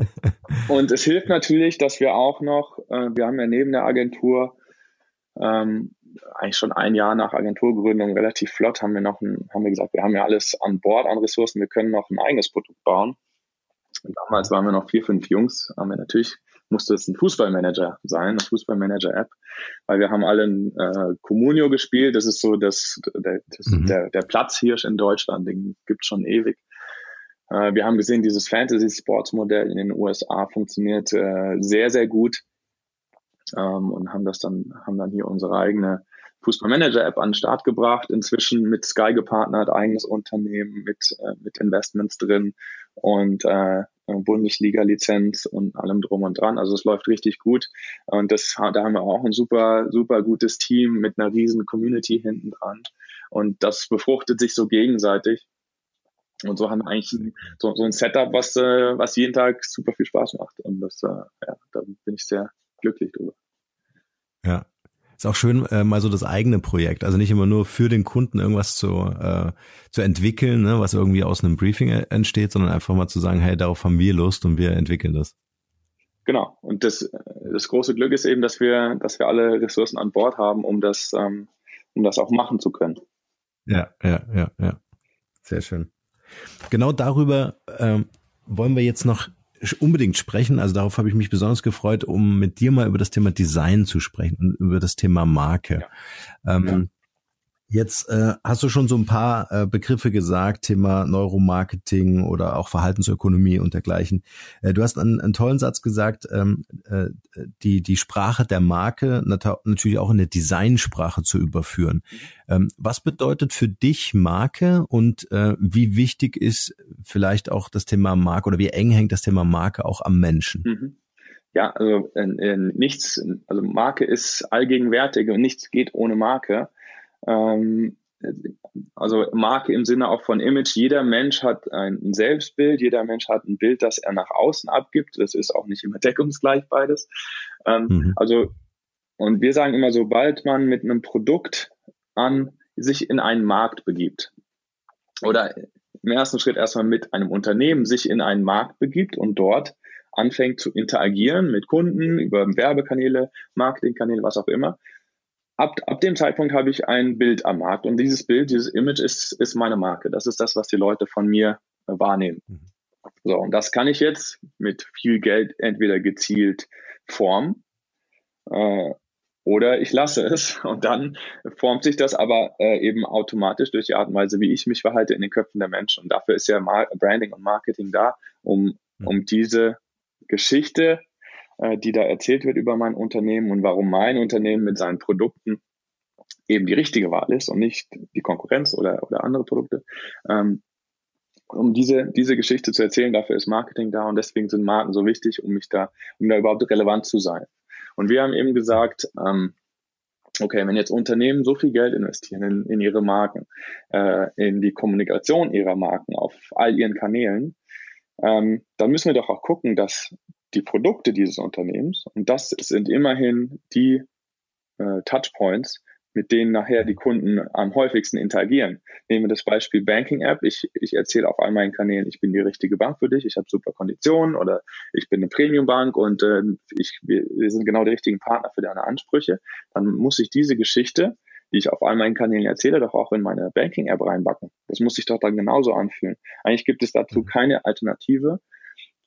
[0.68, 4.56] und es hilft natürlich, dass wir auch noch, äh, wir haben ja neben der Agentur
[5.40, 5.94] ähm,
[6.34, 9.92] eigentlich schon ein Jahr nach Agenturgründung relativ flott haben wir noch ein, haben wir gesagt,
[9.92, 13.16] wir haben ja alles an Bord an Ressourcen, wir können noch ein eigenes Produkt bauen.
[14.02, 16.36] Und damals waren wir noch vier, fünf Jungs, haben wir natürlich
[16.70, 19.28] musste es ein Fußballmanager sein, eine Fußballmanager-App,
[19.86, 22.16] weil wir haben alle äh, Communio gespielt.
[22.16, 23.86] Das ist so das, der, das, mhm.
[23.86, 26.58] der, der Platzhirsch in Deutschland, den gibt schon ewig.
[27.50, 32.42] Äh, wir haben gesehen, dieses Fantasy-Sports-Modell in den USA funktioniert äh, sehr, sehr gut
[33.56, 36.04] ähm, und haben das dann, haben dann hier unsere eigene
[36.42, 42.18] Fußballmanager-App an den Start gebracht, inzwischen mit Sky gepartnert, eigenes Unternehmen mit, äh, mit Investments
[42.18, 42.54] drin
[42.94, 46.58] und äh, Bundesliga-Lizenz und allem drum und dran.
[46.58, 47.68] Also es läuft richtig gut.
[48.06, 52.20] Und das, da haben wir auch ein super, super gutes Team mit einer riesen Community
[52.20, 52.82] hinten dran.
[53.30, 55.46] Und das befruchtet sich so gegenseitig.
[56.44, 57.10] Und so haben wir eigentlich
[57.58, 60.60] so, so ein Setup, was, äh, was jeden Tag super viel Spaß macht.
[60.60, 63.34] Und das, äh, ja, da bin ich sehr glücklich drüber.
[64.44, 64.66] Ja,
[65.16, 68.04] ist auch schön, äh, mal so das eigene Projekt, also nicht immer nur für den
[68.04, 69.52] Kunden irgendwas zu, äh,
[69.90, 73.40] zu entwickeln, ne, was irgendwie aus einem Briefing äh, entsteht, sondern einfach mal zu sagen,
[73.40, 75.34] hey, darauf haben wir Lust und wir entwickeln das.
[76.26, 76.58] Genau.
[76.60, 77.10] Und das,
[77.52, 80.80] das große Glück ist eben, dass wir, dass wir alle Ressourcen an Bord haben, um
[80.80, 81.48] das, ähm,
[81.94, 82.96] um das auch machen zu können.
[83.64, 84.80] Ja, ja, ja, ja.
[85.42, 85.92] Sehr schön.
[86.70, 88.06] Genau darüber ähm,
[88.46, 89.28] wollen wir jetzt noch
[89.80, 90.58] unbedingt sprechen.
[90.58, 93.86] Also darauf habe ich mich besonders gefreut, um mit dir mal über das Thema Design
[93.86, 95.86] zu sprechen und über das Thema Marke.
[96.44, 96.56] Ja.
[96.56, 96.84] Ähm, ja.
[97.68, 102.68] Jetzt äh, hast du schon so ein paar äh, Begriffe gesagt, Thema Neuromarketing oder auch
[102.68, 104.22] Verhaltensökonomie und dergleichen.
[104.62, 107.06] Äh, du hast einen, einen tollen Satz gesagt, ähm, äh,
[107.64, 112.02] die, die Sprache der Marke nat natürlich auch in eine Designsprache zu überführen.
[112.48, 118.14] Ähm, was bedeutet für dich Marke und äh, wie wichtig ist vielleicht auch das Thema
[118.14, 120.62] Marke oder wie eng hängt das Thema Marke auch am Menschen?
[120.64, 120.96] Mhm.
[121.52, 126.68] Ja, also äh, nichts, also Marke ist allgegenwärtig und nichts geht ohne Marke.
[127.26, 127.96] Ähm,
[128.94, 130.74] also Marke im Sinne auch von Image.
[130.74, 135.18] Jeder Mensch hat ein Selbstbild, jeder Mensch hat ein Bild, das er nach außen abgibt.
[135.18, 137.08] Das ist auch nicht immer deckungsgleich beides.
[137.66, 138.12] Ähm, mhm.
[138.16, 138.52] Also,
[139.16, 141.70] und wir sagen immer, sobald man mit einem Produkt
[142.14, 144.32] an sich in einen Markt begibt
[145.22, 145.54] oder
[146.02, 149.74] im ersten Schritt erstmal mit einem Unternehmen sich in einen Markt begibt und dort
[150.12, 154.78] anfängt zu interagieren mit Kunden über Werbekanäle, Marketingkanäle, was auch immer,
[155.56, 159.00] ab, ab dem Zeitpunkt habe ich ein Bild am Markt und dieses Bild, dieses Image
[159.00, 160.10] ist, ist meine Marke.
[160.10, 162.42] Das ist das, was die Leute von mir äh, wahrnehmen.
[162.46, 162.60] Mhm.
[163.24, 166.68] So, und das kann ich jetzt mit viel Geld entweder gezielt
[167.06, 167.64] formen
[168.50, 168.90] äh,
[169.44, 171.16] oder ich lasse es und dann
[171.56, 174.82] formt sich das aber äh, eben automatisch durch die Art und Weise, wie ich mich
[174.82, 176.02] verhalte in den Köpfen der Menschen.
[176.02, 179.06] Und dafür ist ja Mar Branding und Marketing da, um, mhm.
[179.06, 179.78] um diese
[180.28, 181.00] Geschichte
[181.58, 185.60] äh, die da erzählt wird über mein Unternehmen und warum mein Unternehmen mit seinen Produkten
[186.48, 189.82] eben die richtige Wahl ist und nicht die Konkurrenz oder, oder andere Produkte.
[190.28, 190.62] Ähm,
[191.48, 195.06] um diese, diese Geschichte zu erzählen, dafür ist Marketing da und deswegen sind Marken so
[195.06, 197.44] wichtig, um mich da, um da überhaupt relevant zu sein.
[197.94, 199.54] Und wir haben eben gesagt, ähm,
[200.40, 203.46] okay, wenn jetzt Unternehmen so viel Geld investieren in, in ihre Marken,
[203.90, 207.54] äh, in die Kommunikation ihrer Marken auf all ihren Kanälen,
[208.22, 210.14] ähm, dann müssen wir doch auch gucken, dass
[210.56, 212.04] die Produkte dieses Unternehmens.
[212.14, 214.02] Und das sind immerhin die
[214.78, 215.82] äh, Touchpoints,
[216.14, 218.80] mit denen nachher die Kunden am häufigsten interagieren.
[219.08, 220.42] Nehmen wir das Beispiel Banking App.
[220.42, 223.36] Ich, ich erzähle auf all meinen Kanälen, ich bin die richtige Bank für dich, ich
[223.36, 224.62] habe super Konditionen oder
[224.94, 226.40] ich bin eine Premium-Bank und äh,
[226.78, 229.40] ich, wir, wir sind genau die richtigen Partner für deine Ansprüche.
[229.74, 231.16] Dann muss ich diese Geschichte,
[231.52, 234.50] die ich auf all meinen Kanälen erzähle, doch auch in meine Banking App reinbacken.
[234.68, 236.16] Das muss sich doch dann genauso anfühlen.
[236.42, 237.26] Eigentlich gibt es dazu mhm.
[237.26, 238.40] keine Alternative,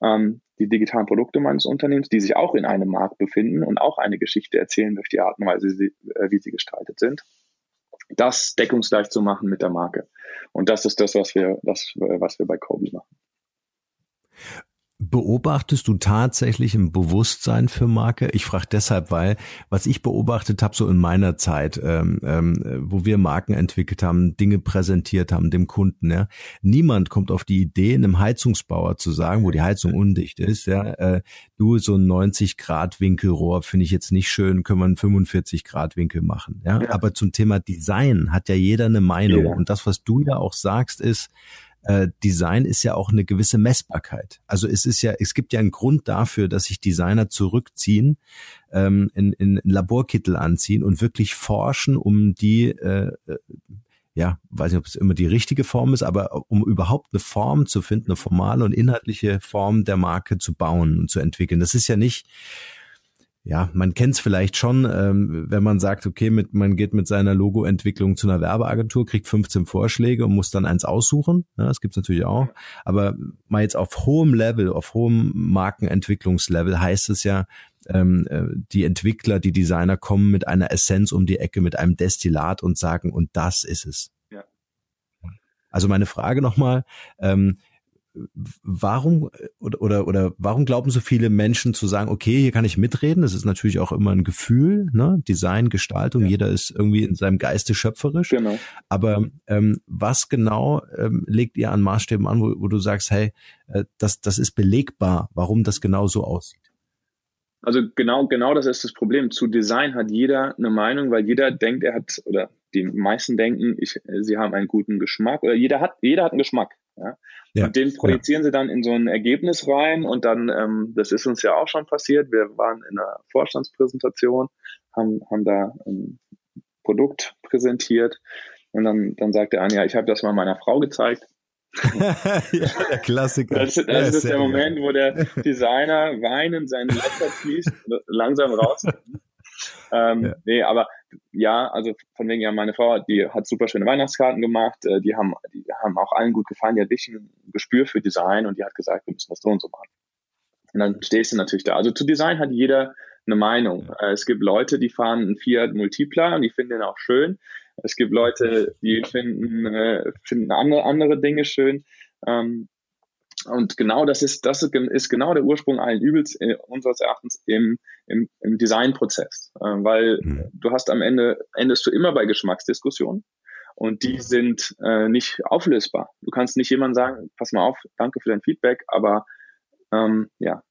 [0.03, 3.97] ähm, die digitalen Produkte meines Unternehmens, die sich auch in einem Markt befinden und auch
[3.97, 7.23] eine Geschichte erzählen durch die Art und Weise, wie sie, äh, wie sie gestaltet sind,
[8.09, 10.07] das deckungsgleich zu machen mit der Marke.
[10.51, 13.15] Und das ist das, was wir, das, was wir bei Kobe machen.
[15.01, 18.27] Beobachtest du tatsächlich ein Bewusstsein für Marke?
[18.33, 19.38] Ich frage deshalb, weil
[19.69, 24.35] was ich beobachtet habe so in meiner Zeit, ähm, ähm, wo wir Marken entwickelt haben,
[24.35, 26.27] Dinge präsentiert haben dem Kunden, ja,
[26.62, 30.83] niemand kommt auf die Idee, einem Heizungsbauer zu sagen, wo die Heizung undicht ist, ja,
[30.83, 31.21] äh,
[31.55, 35.63] du so ein 90 Grad Winkelrohr finde ich jetzt nicht schön, können wir einen 45
[35.63, 36.81] Grad Winkel machen, ja?
[36.81, 36.89] ja.
[36.89, 39.53] Aber zum Thema Design hat ja jeder eine Meinung ja.
[39.53, 41.29] und das, was du ja auch sagst, ist
[41.83, 44.41] äh, Design ist ja auch eine gewisse Messbarkeit.
[44.47, 48.17] Also es ist ja, es gibt ja einen Grund dafür, dass sich Designer zurückziehen,
[48.71, 53.37] ähm, in, in Laborkittel anziehen und wirklich forschen, um die äh, äh,
[54.15, 57.67] ja, weiß nicht, ob es immer die richtige Form ist, aber um überhaupt eine Form
[57.67, 61.61] zu finden, eine formale und inhaltliche Form der Marke zu bauen und zu entwickeln.
[61.61, 62.27] Das ist ja nicht,
[63.43, 67.08] ja, man kennt es vielleicht schon, ähm, wenn man sagt, okay, mit, man geht mit
[67.08, 71.45] seiner Logoentwicklung zu einer Werbeagentur, kriegt 15 Vorschläge und muss dann eins aussuchen.
[71.58, 72.49] Ja, das gibt's natürlich auch.
[72.84, 73.15] Aber
[73.47, 77.45] mal jetzt auf hohem Level, auf hohem Markenentwicklungslevel heißt es ja,
[77.88, 81.95] ähm, äh, die Entwickler, die Designer kommen mit einer Essenz um die Ecke, mit einem
[81.95, 84.12] Destillat und sagen, und das ist es.
[84.32, 84.43] Ja.
[85.69, 86.84] Also meine Frage nochmal,
[87.19, 87.58] ähm,
[88.63, 92.77] warum oder, oder, oder warum glauben so viele Menschen zu sagen, okay, hier kann ich
[92.77, 93.21] mitreden?
[93.21, 95.21] Das ist natürlich auch immer ein Gefühl, ne?
[95.27, 96.29] Design, Gestaltung, ja.
[96.29, 98.29] jeder ist irgendwie in seinem Geiste schöpferisch.
[98.29, 98.57] Genau.
[98.89, 103.31] Aber ähm, was genau ähm, legt ihr an Maßstäben an, wo, wo du sagst, hey,
[103.67, 106.59] äh, das, das ist belegbar, warum das genau so aussieht?
[107.61, 109.31] Also genau, genau das ist das Problem.
[109.31, 113.75] Zu Design hat jeder eine Meinung, weil jeder denkt, er hat, oder die meisten denken,
[113.77, 116.75] ich, sie haben einen guten Geschmack, oder jeder hat, jeder hat einen Geschmack.
[116.99, 117.17] Ja?
[117.53, 118.47] Ja, und den projizieren ja.
[118.47, 121.67] sie dann in so ein Ergebnis rein und dann, ähm, das ist uns ja auch
[121.67, 124.47] schon passiert, wir waren in einer Vorstandspräsentation,
[124.95, 126.19] haben, haben da ein
[126.83, 128.19] Produkt präsentiert
[128.71, 131.25] und dann, dann sagt der eine, ja, ich habe das mal meiner Frau gezeigt.
[131.93, 133.55] ja, der Klassiker.
[133.59, 137.71] Das, das ja, ist der Moment, wo der Designer weinend seinen Laptop fließt,
[138.07, 138.83] langsam raus.
[139.91, 140.36] ähm, ja.
[140.45, 140.88] Nee, aber
[141.32, 145.15] ja, also von wegen ja, meine Frau, die hat super schöne Weihnachtskarten gemacht, äh, die
[145.15, 148.58] haben, die haben auch allen gut gefallen, die hat wirklich ein Gespür für Design und
[148.58, 149.89] die hat gesagt, wir müssen das so und so machen.
[150.73, 151.75] Und dann stehst du natürlich da.
[151.75, 152.93] Also zu Design hat jeder
[153.25, 153.88] eine Meinung.
[153.88, 154.10] Ja.
[154.10, 157.39] Äh, es gibt Leute, die fahren einen Fiat Multipla und die finden den auch schön.
[157.84, 161.86] Es gibt Leute, die finden, äh, finden andere, andere Dinge schön.
[162.28, 162.67] Ähm,
[163.45, 167.80] und genau das ist, das ist genau der Ursprung allen Übels äh, unseres Erachtens im,
[168.09, 169.51] im, im Designprozess.
[169.59, 170.49] Äh, weil mhm.
[170.53, 173.23] du hast am Ende, endest du immer bei Geschmacksdiskussionen
[173.75, 176.09] und die sind äh, nicht auflösbar.
[176.21, 179.25] Du kannst nicht jemandem sagen, pass mal auf, danke für dein Feedback, aber
[179.93, 180.61] ähm, ja,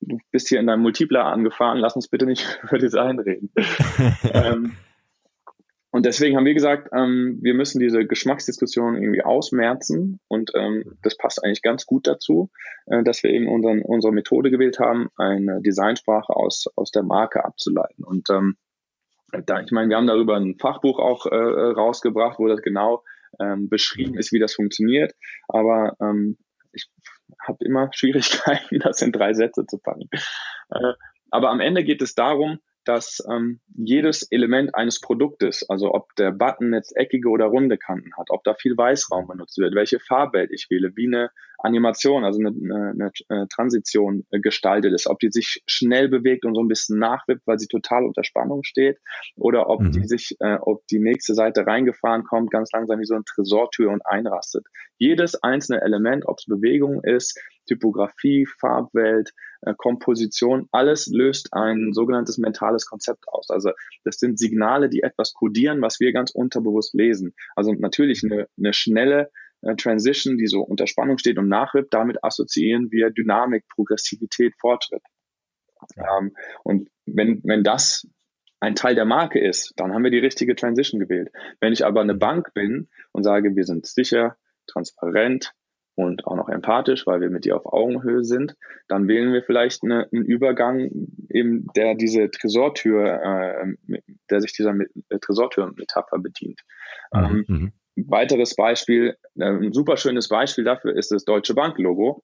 [0.00, 3.52] du bist hier in deinem Multipler angefahren, lass uns bitte nicht über Design reden.
[4.32, 4.76] ähm,
[5.96, 11.16] und deswegen haben wir gesagt, ähm, wir müssen diese Geschmacksdiskussion irgendwie ausmerzen und ähm, das
[11.16, 12.50] passt eigentlich ganz gut dazu,
[12.84, 17.46] äh, dass wir eben unseren, unsere Methode gewählt haben, eine Designsprache aus, aus der Marke
[17.46, 18.04] abzuleiten.
[18.04, 18.58] Und ähm,
[19.46, 23.02] da, ich meine, wir haben darüber ein Fachbuch auch äh, rausgebracht, wo das genau
[23.40, 25.14] ähm, beschrieben ist, wie das funktioniert.
[25.48, 26.36] Aber ähm,
[26.74, 26.90] ich
[27.42, 30.10] habe immer Schwierigkeiten, das in drei Sätze zu packen.
[30.68, 30.92] Äh,
[31.30, 36.30] aber am Ende geht es darum, dass ähm, jedes Element eines Produktes, also ob der
[36.30, 40.50] Button jetzt eckige oder runde Kanten hat, ob da viel Weißraum benutzt wird, welche Farbwelt
[40.52, 45.30] ich wähle, wie eine Animation, also eine, eine, eine Transition äh, gestaltet ist, ob die
[45.30, 48.98] sich schnell bewegt und so ein bisschen nachwippt, weil sie total unter Spannung steht,
[49.36, 49.92] oder ob mhm.
[49.92, 53.90] die sich, äh, ob die nächste Seite reingefahren kommt, ganz langsam wie so eine Tresortür
[53.90, 54.66] und einrastet.
[54.98, 62.38] Jedes einzelne Element, ob es Bewegung ist, Typografie, Farbwelt, äh, Komposition, alles löst ein sogenanntes
[62.38, 63.50] mentales Konzept aus.
[63.50, 63.70] Also
[64.04, 67.34] das sind Signale, die etwas kodieren, was wir ganz unterbewusst lesen.
[67.54, 69.30] Also natürlich eine, eine schnelle
[69.62, 75.02] äh, Transition, die so unter Spannung steht und nachwirbt, damit assoziieren wir Dynamik, Progressivität, Fortschritt.
[75.96, 78.08] Ähm, und wenn, wenn das
[78.60, 81.30] ein Teil der Marke ist, dann haben wir die richtige Transition gewählt.
[81.60, 85.52] Wenn ich aber eine Bank bin und sage, wir sind sicher, transparent,
[85.96, 88.54] und auch noch empathisch, weil wir mit dir auf Augenhöhe sind,
[88.86, 90.90] dann wählen wir vielleicht eine, einen Übergang,
[91.30, 94.74] eben der diese Tresortür, äh, der sich dieser
[95.08, 96.60] äh, Tresortür-Metapher bedient.
[97.12, 97.24] Mhm.
[97.24, 97.72] Ähm, mhm.
[98.08, 102.22] weiteres Beispiel, äh, ein super schönes Beispiel dafür ist das Deutsche Bank-Logo.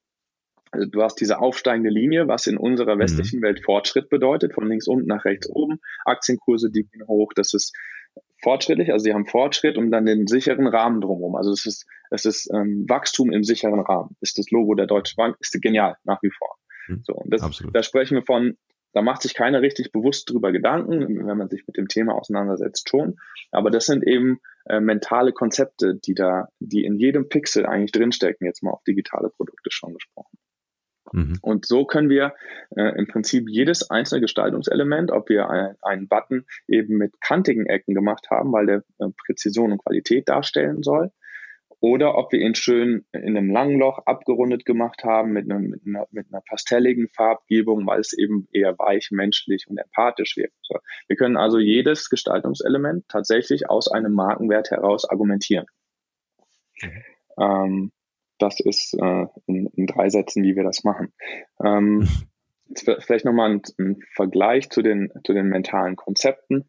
[0.70, 3.00] Also du hast diese aufsteigende Linie, was in unserer mhm.
[3.00, 3.40] westlichen.
[3.40, 5.80] Welt Fortschritt bedeutet, von links unten nach rechts oben.
[6.04, 7.32] Aktienkurse, die gehen hoch.
[7.34, 7.74] Das ist
[8.42, 11.36] fortschrittlich, also sie haben Fortschritt und dann den sicheren Rahmen drumherum.
[11.36, 14.16] Also es ist, es ist ähm, Wachstum im sicheren Rahmen.
[14.20, 16.56] Ist das Logo der Deutschen Bank, ist genial nach wie vor.
[16.88, 18.56] Mhm, so, und das, da sprechen wir von,
[18.92, 22.88] da macht sich keiner richtig bewusst drüber Gedanken, wenn man sich mit dem Thema auseinandersetzt
[22.88, 23.16] schon.
[23.50, 28.46] Aber das sind eben äh, mentale Konzepte, die da, die in jedem Pixel eigentlich drinstecken,
[28.46, 30.36] jetzt mal auf digitale Produkte schon gesprochen.
[31.12, 31.38] Mhm.
[31.42, 32.34] Und so können wir
[32.76, 37.94] äh, im Prinzip jedes einzelne Gestaltungselement, ob wir ein, einen Button eben mit kantigen Ecken
[37.94, 41.10] gemacht haben, weil der äh, Präzision und Qualität darstellen soll,
[41.82, 45.80] oder ob wir ihn schön in einem langen Loch abgerundet gemacht haben mit, einem, mit,
[45.84, 50.54] einer, mit einer pastelligen Farbgebung, weil es eben eher weich, menschlich und empathisch wirkt.
[50.62, 50.78] So.
[51.08, 55.66] Wir können also jedes Gestaltungselement tatsächlich aus einem Markenwert heraus argumentieren.
[56.80, 57.02] Mhm.
[57.36, 57.92] Ähm,
[58.42, 61.12] das ist äh, in, in, drei Sätzen, wie wir das machen.
[61.64, 62.08] Ähm,
[63.00, 66.68] vielleicht nochmal ein, ein Vergleich zu den, zu den mentalen Konzepten.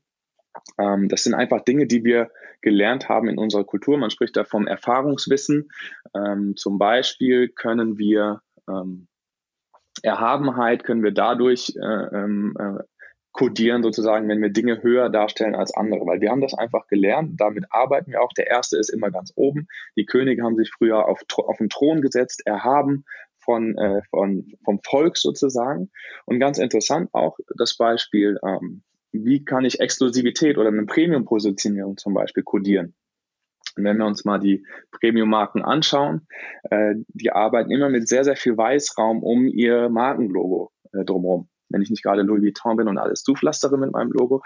[0.77, 2.29] Ähm, das sind einfach Dinge, die wir
[2.61, 3.97] gelernt haben in unserer Kultur.
[3.97, 5.69] Man spricht da vom Erfahrungswissen.
[6.15, 9.07] Ähm, zum Beispiel können wir ähm,
[10.01, 12.83] Erhabenheit können wir dadurch äh, ähm, äh,
[13.33, 17.41] kodieren sozusagen, wenn wir Dinge höher darstellen als andere, weil wir haben das einfach gelernt,
[17.41, 18.31] damit arbeiten wir auch.
[18.33, 19.67] Der erste ist immer ganz oben.
[19.97, 23.05] Die Könige haben sich früher auf, auf den Thron gesetzt, erhaben
[23.39, 25.89] von, äh, von, vom Volk sozusagen.
[26.25, 32.13] Und ganz interessant auch das Beispiel, ähm, wie kann ich Exklusivität oder eine Premium-Positionierung zum
[32.13, 32.93] Beispiel kodieren?
[33.75, 36.27] Und wenn wir uns mal die Premium-Marken anschauen,
[36.69, 41.81] äh, die arbeiten immer mit sehr, sehr viel Weißraum um ihr Markenlogo äh, drumherum wenn
[41.81, 44.41] ich nicht gerade Louis Vuitton bin und alles zupflastere mit meinem Logo,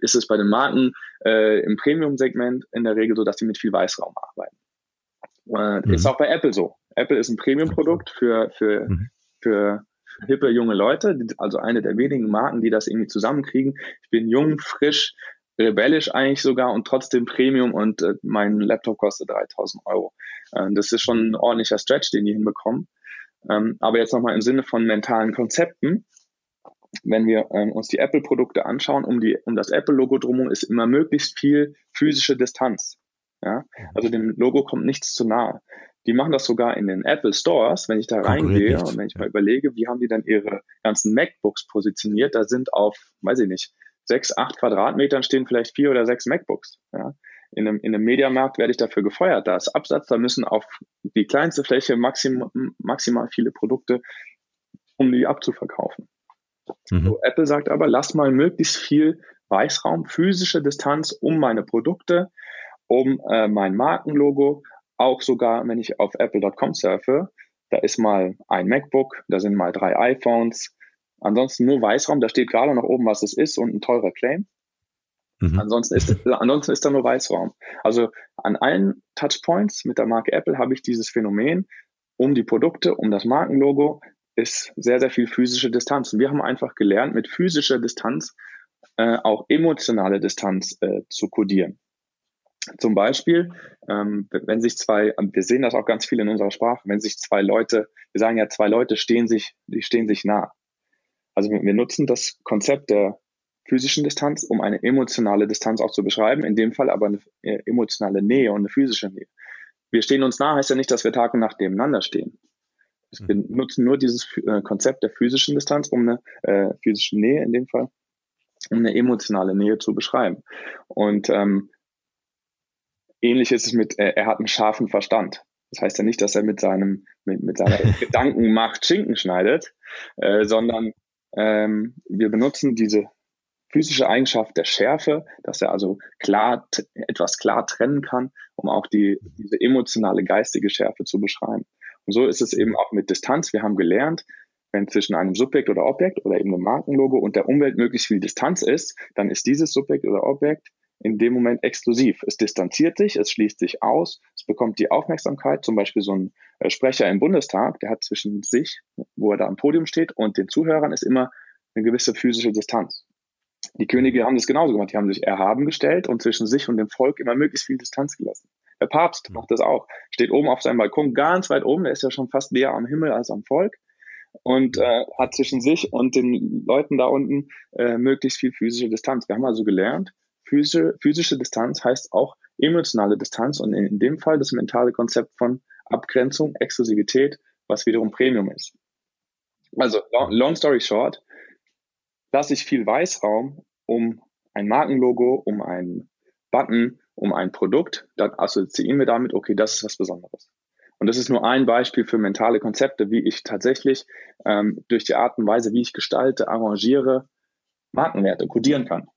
[0.00, 0.92] ist es bei den Marken
[1.24, 4.56] äh, im Premium-Segment in der Regel so, dass die mit viel Weißraum arbeiten.
[5.48, 5.94] Äh, mhm.
[5.94, 6.76] Ist auch bei Apple so.
[6.94, 9.08] Apple ist ein Premium-Produkt für, für, mhm.
[9.40, 9.84] für
[10.26, 13.74] hippe junge Leute, also eine der wenigen Marken, die das irgendwie zusammenkriegen.
[14.02, 15.14] Ich bin jung, frisch,
[15.58, 20.12] rebellisch eigentlich sogar und trotzdem Premium und äh, mein Laptop kostet 3000 Euro.
[20.52, 22.88] Äh, das ist schon ein ordentlicher Stretch, den die hinbekommen.
[23.48, 26.04] Ähm, aber jetzt nochmal im Sinne von mentalen Konzepten
[27.04, 30.86] wenn wir ähm, uns die Apple-Produkte anschauen, um, die, um das Apple-Logo drumherum ist immer
[30.86, 32.98] möglichst viel physische Distanz.
[33.42, 33.64] Ja?
[33.94, 35.60] Also dem Logo kommt nichts zu nahe.
[36.06, 39.16] Die machen das sogar in den Apple Stores, wenn ich da reingehe und wenn ich
[39.16, 43.48] mal überlege, wie haben die dann ihre ganzen MacBooks positioniert, da sind auf, weiß ich
[43.48, 43.74] nicht,
[44.04, 46.78] sechs, acht Quadratmetern stehen vielleicht vier oder sechs MacBooks.
[46.92, 47.14] Ja?
[47.52, 49.46] In einem, in einem Mediamarkt werde ich dafür gefeuert.
[49.46, 50.64] Da ist Absatz, da müssen auf
[51.02, 52.48] die kleinste Fläche maximal,
[52.78, 54.00] maximal viele Produkte,
[54.96, 56.08] um die abzuverkaufen.
[56.90, 57.04] Mhm.
[57.04, 62.30] So, Apple sagt aber, lass mal möglichst viel Weißraum, physische Distanz um meine Produkte,
[62.86, 64.62] um äh, mein Markenlogo,
[64.96, 67.30] auch sogar, wenn ich auf apple.com surfe,
[67.70, 70.76] da ist mal ein MacBook, da sind mal drei iPhones,
[71.20, 74.46] ansonsten nur Weißraum, da steht gerade noch oben, was es ist und ein teurer Claim.
[75.40, 75.58] Mhm.
[75.58, 77.52] Ansonsten, ist, ansonsten ist da nur Weißraum.
[77.82, 81.66] Also an allen Touchpoints mit der Marke Apple habe ich dieses Phänomen
[82.16, 84.00] um die Produkte, um das Markenlogo,
[84.40, 86.12] ist sehr, sehr viel physische Distanz.
[86.12, 88.34] Und wir haben einfach gelernt, mit physischer Distanz
[88.96, 91.78] äh, auch emotionale Distanz äh, zu kodieren.
[92.78, 93.52] Zum Beispiel,
[93.88, 97.16] ähm, wenn sich zwei, wir sehen das auch ganz viel in unserer Sprache, wenn sich
[97.18, 100.52] zwei Leute, wir sagen ja, zwei Leute stehen sich, die stehen sich nah.
[101.34, 103.18] Also wir nutzen das Konzept der
[103.66, 107.60] physischen Distanz, um eine emotionale Distanz auch zu beschreiben, in dem Fall aber eine äh,
[107.64, 109.28] emotionale Nähe und eine physische Nähe.
[109.90, 112.38] Wir stehen uns nah heißt ja nicht, dass wir Tag und Nacht nebeneinander stehen.
[113.18, 113.46] Wir mhm.
[113.48, 117.66] nutzen nur dieses äh, Konzept der physischen Distanz, um eine äh, physische Nähe in dem
[117.66, 117.88] Fall,
[118.70, 120.42] um eine emotionale Nähe zu beschreiben.
[120.88, 121.70] Und ähm,
[123.20, 125.44] ähnlich ist es mit, äh, er hat einen scharfen Verstand.
[125.72, 129.74] Das heißt ja nicht, dass er mit seinem, mit, mit seiner Gedankenmacht Schinken schneidet,
[130.16, 130.92] äh, sondern
[131.36, 133.06] ähm, wir benutzen diese
[133.72, 139.18] physische Eigenschaft der Schärfe, dass er also klar, etwas klar trennen kann, um auch die,
[139.38, 141.66] diese emotionale, geistige Schärfe zu beschreiben.
[142.10, 143.52] Und so ist es eben auch mit Distanz.
[143.52, 144.24] Wir haben gelernt,
[144.72, 148.18] wenn zwischen einem Subjekt oder Objekt oder eben einem Markenlogo und der Umwelt möglichst viel
[148.18, 152.24] Distanz ist, dann ist dieses Subjekt oder Objekt in dem Moment exklusiv.
[152.26, 155.64] Es distanziert sich, es schließt sich aus, es bekommt die Aufmerksamkeit.
[155.64, 158.80] Zum Beispiel so ein äh, Sprecher im Bundestag, der hat zwischen sich,
[159.14, 161.30] wo er da am Podium steht, und den Zuhörern ist immer
[161.76, 163.06] eine gewisse physische Distanz.
[163.74, 164.92] Die Könige haben das genauso gemacht.
[164.92, 168.16] Die haben sich erhaben gestellt und zwischen sich und dem Volk immer möglichst viel Distanz
[168.16, 168.48] gelassen.
[168.80, 169.86] Der Papst macht das auch.
[170.10, 172.86] Steht oben auf seinem Balkon, ganz weit oben, der ist ja schon fast näher am
[172.86, 173.76] Himmel als am Volk
[174.42, 179.28] und äh, hat zwischen sich und den Leuten da unten äh, möglichst viel physische Distanz.
[179.28, 180.12] Wir haben also gelernt,
[180.44, 185.36] physische, physische Distanz heißt auch emotionale Distanz und in, in dem Fall das mentale Konzept
[185.36, 187.38] von Abgrenzung, Exklusivität,
[187.68, 188.74] was wiederum Premium ist.
[189.76, 191.22] Also long, long story short,
[192.32, 194.22] lasse ich viel Weißraum um
[194.54, 196.10] ein Markenlogo, um einen
[196.50, 200.50] Button, um ein Produkt, dann assoziieren wir damit, okay, das ist was Besonderes.
[200.98, 204.06] Und das ist nur ein Beispiel für mentale Konzepte, wie ich tatsächlich
[204.44, 207.28] ähm, durch die Art und Weise, wie ich gestalte, arrangiere,
[207.92, 209.08] Markenwerte kodieren kann.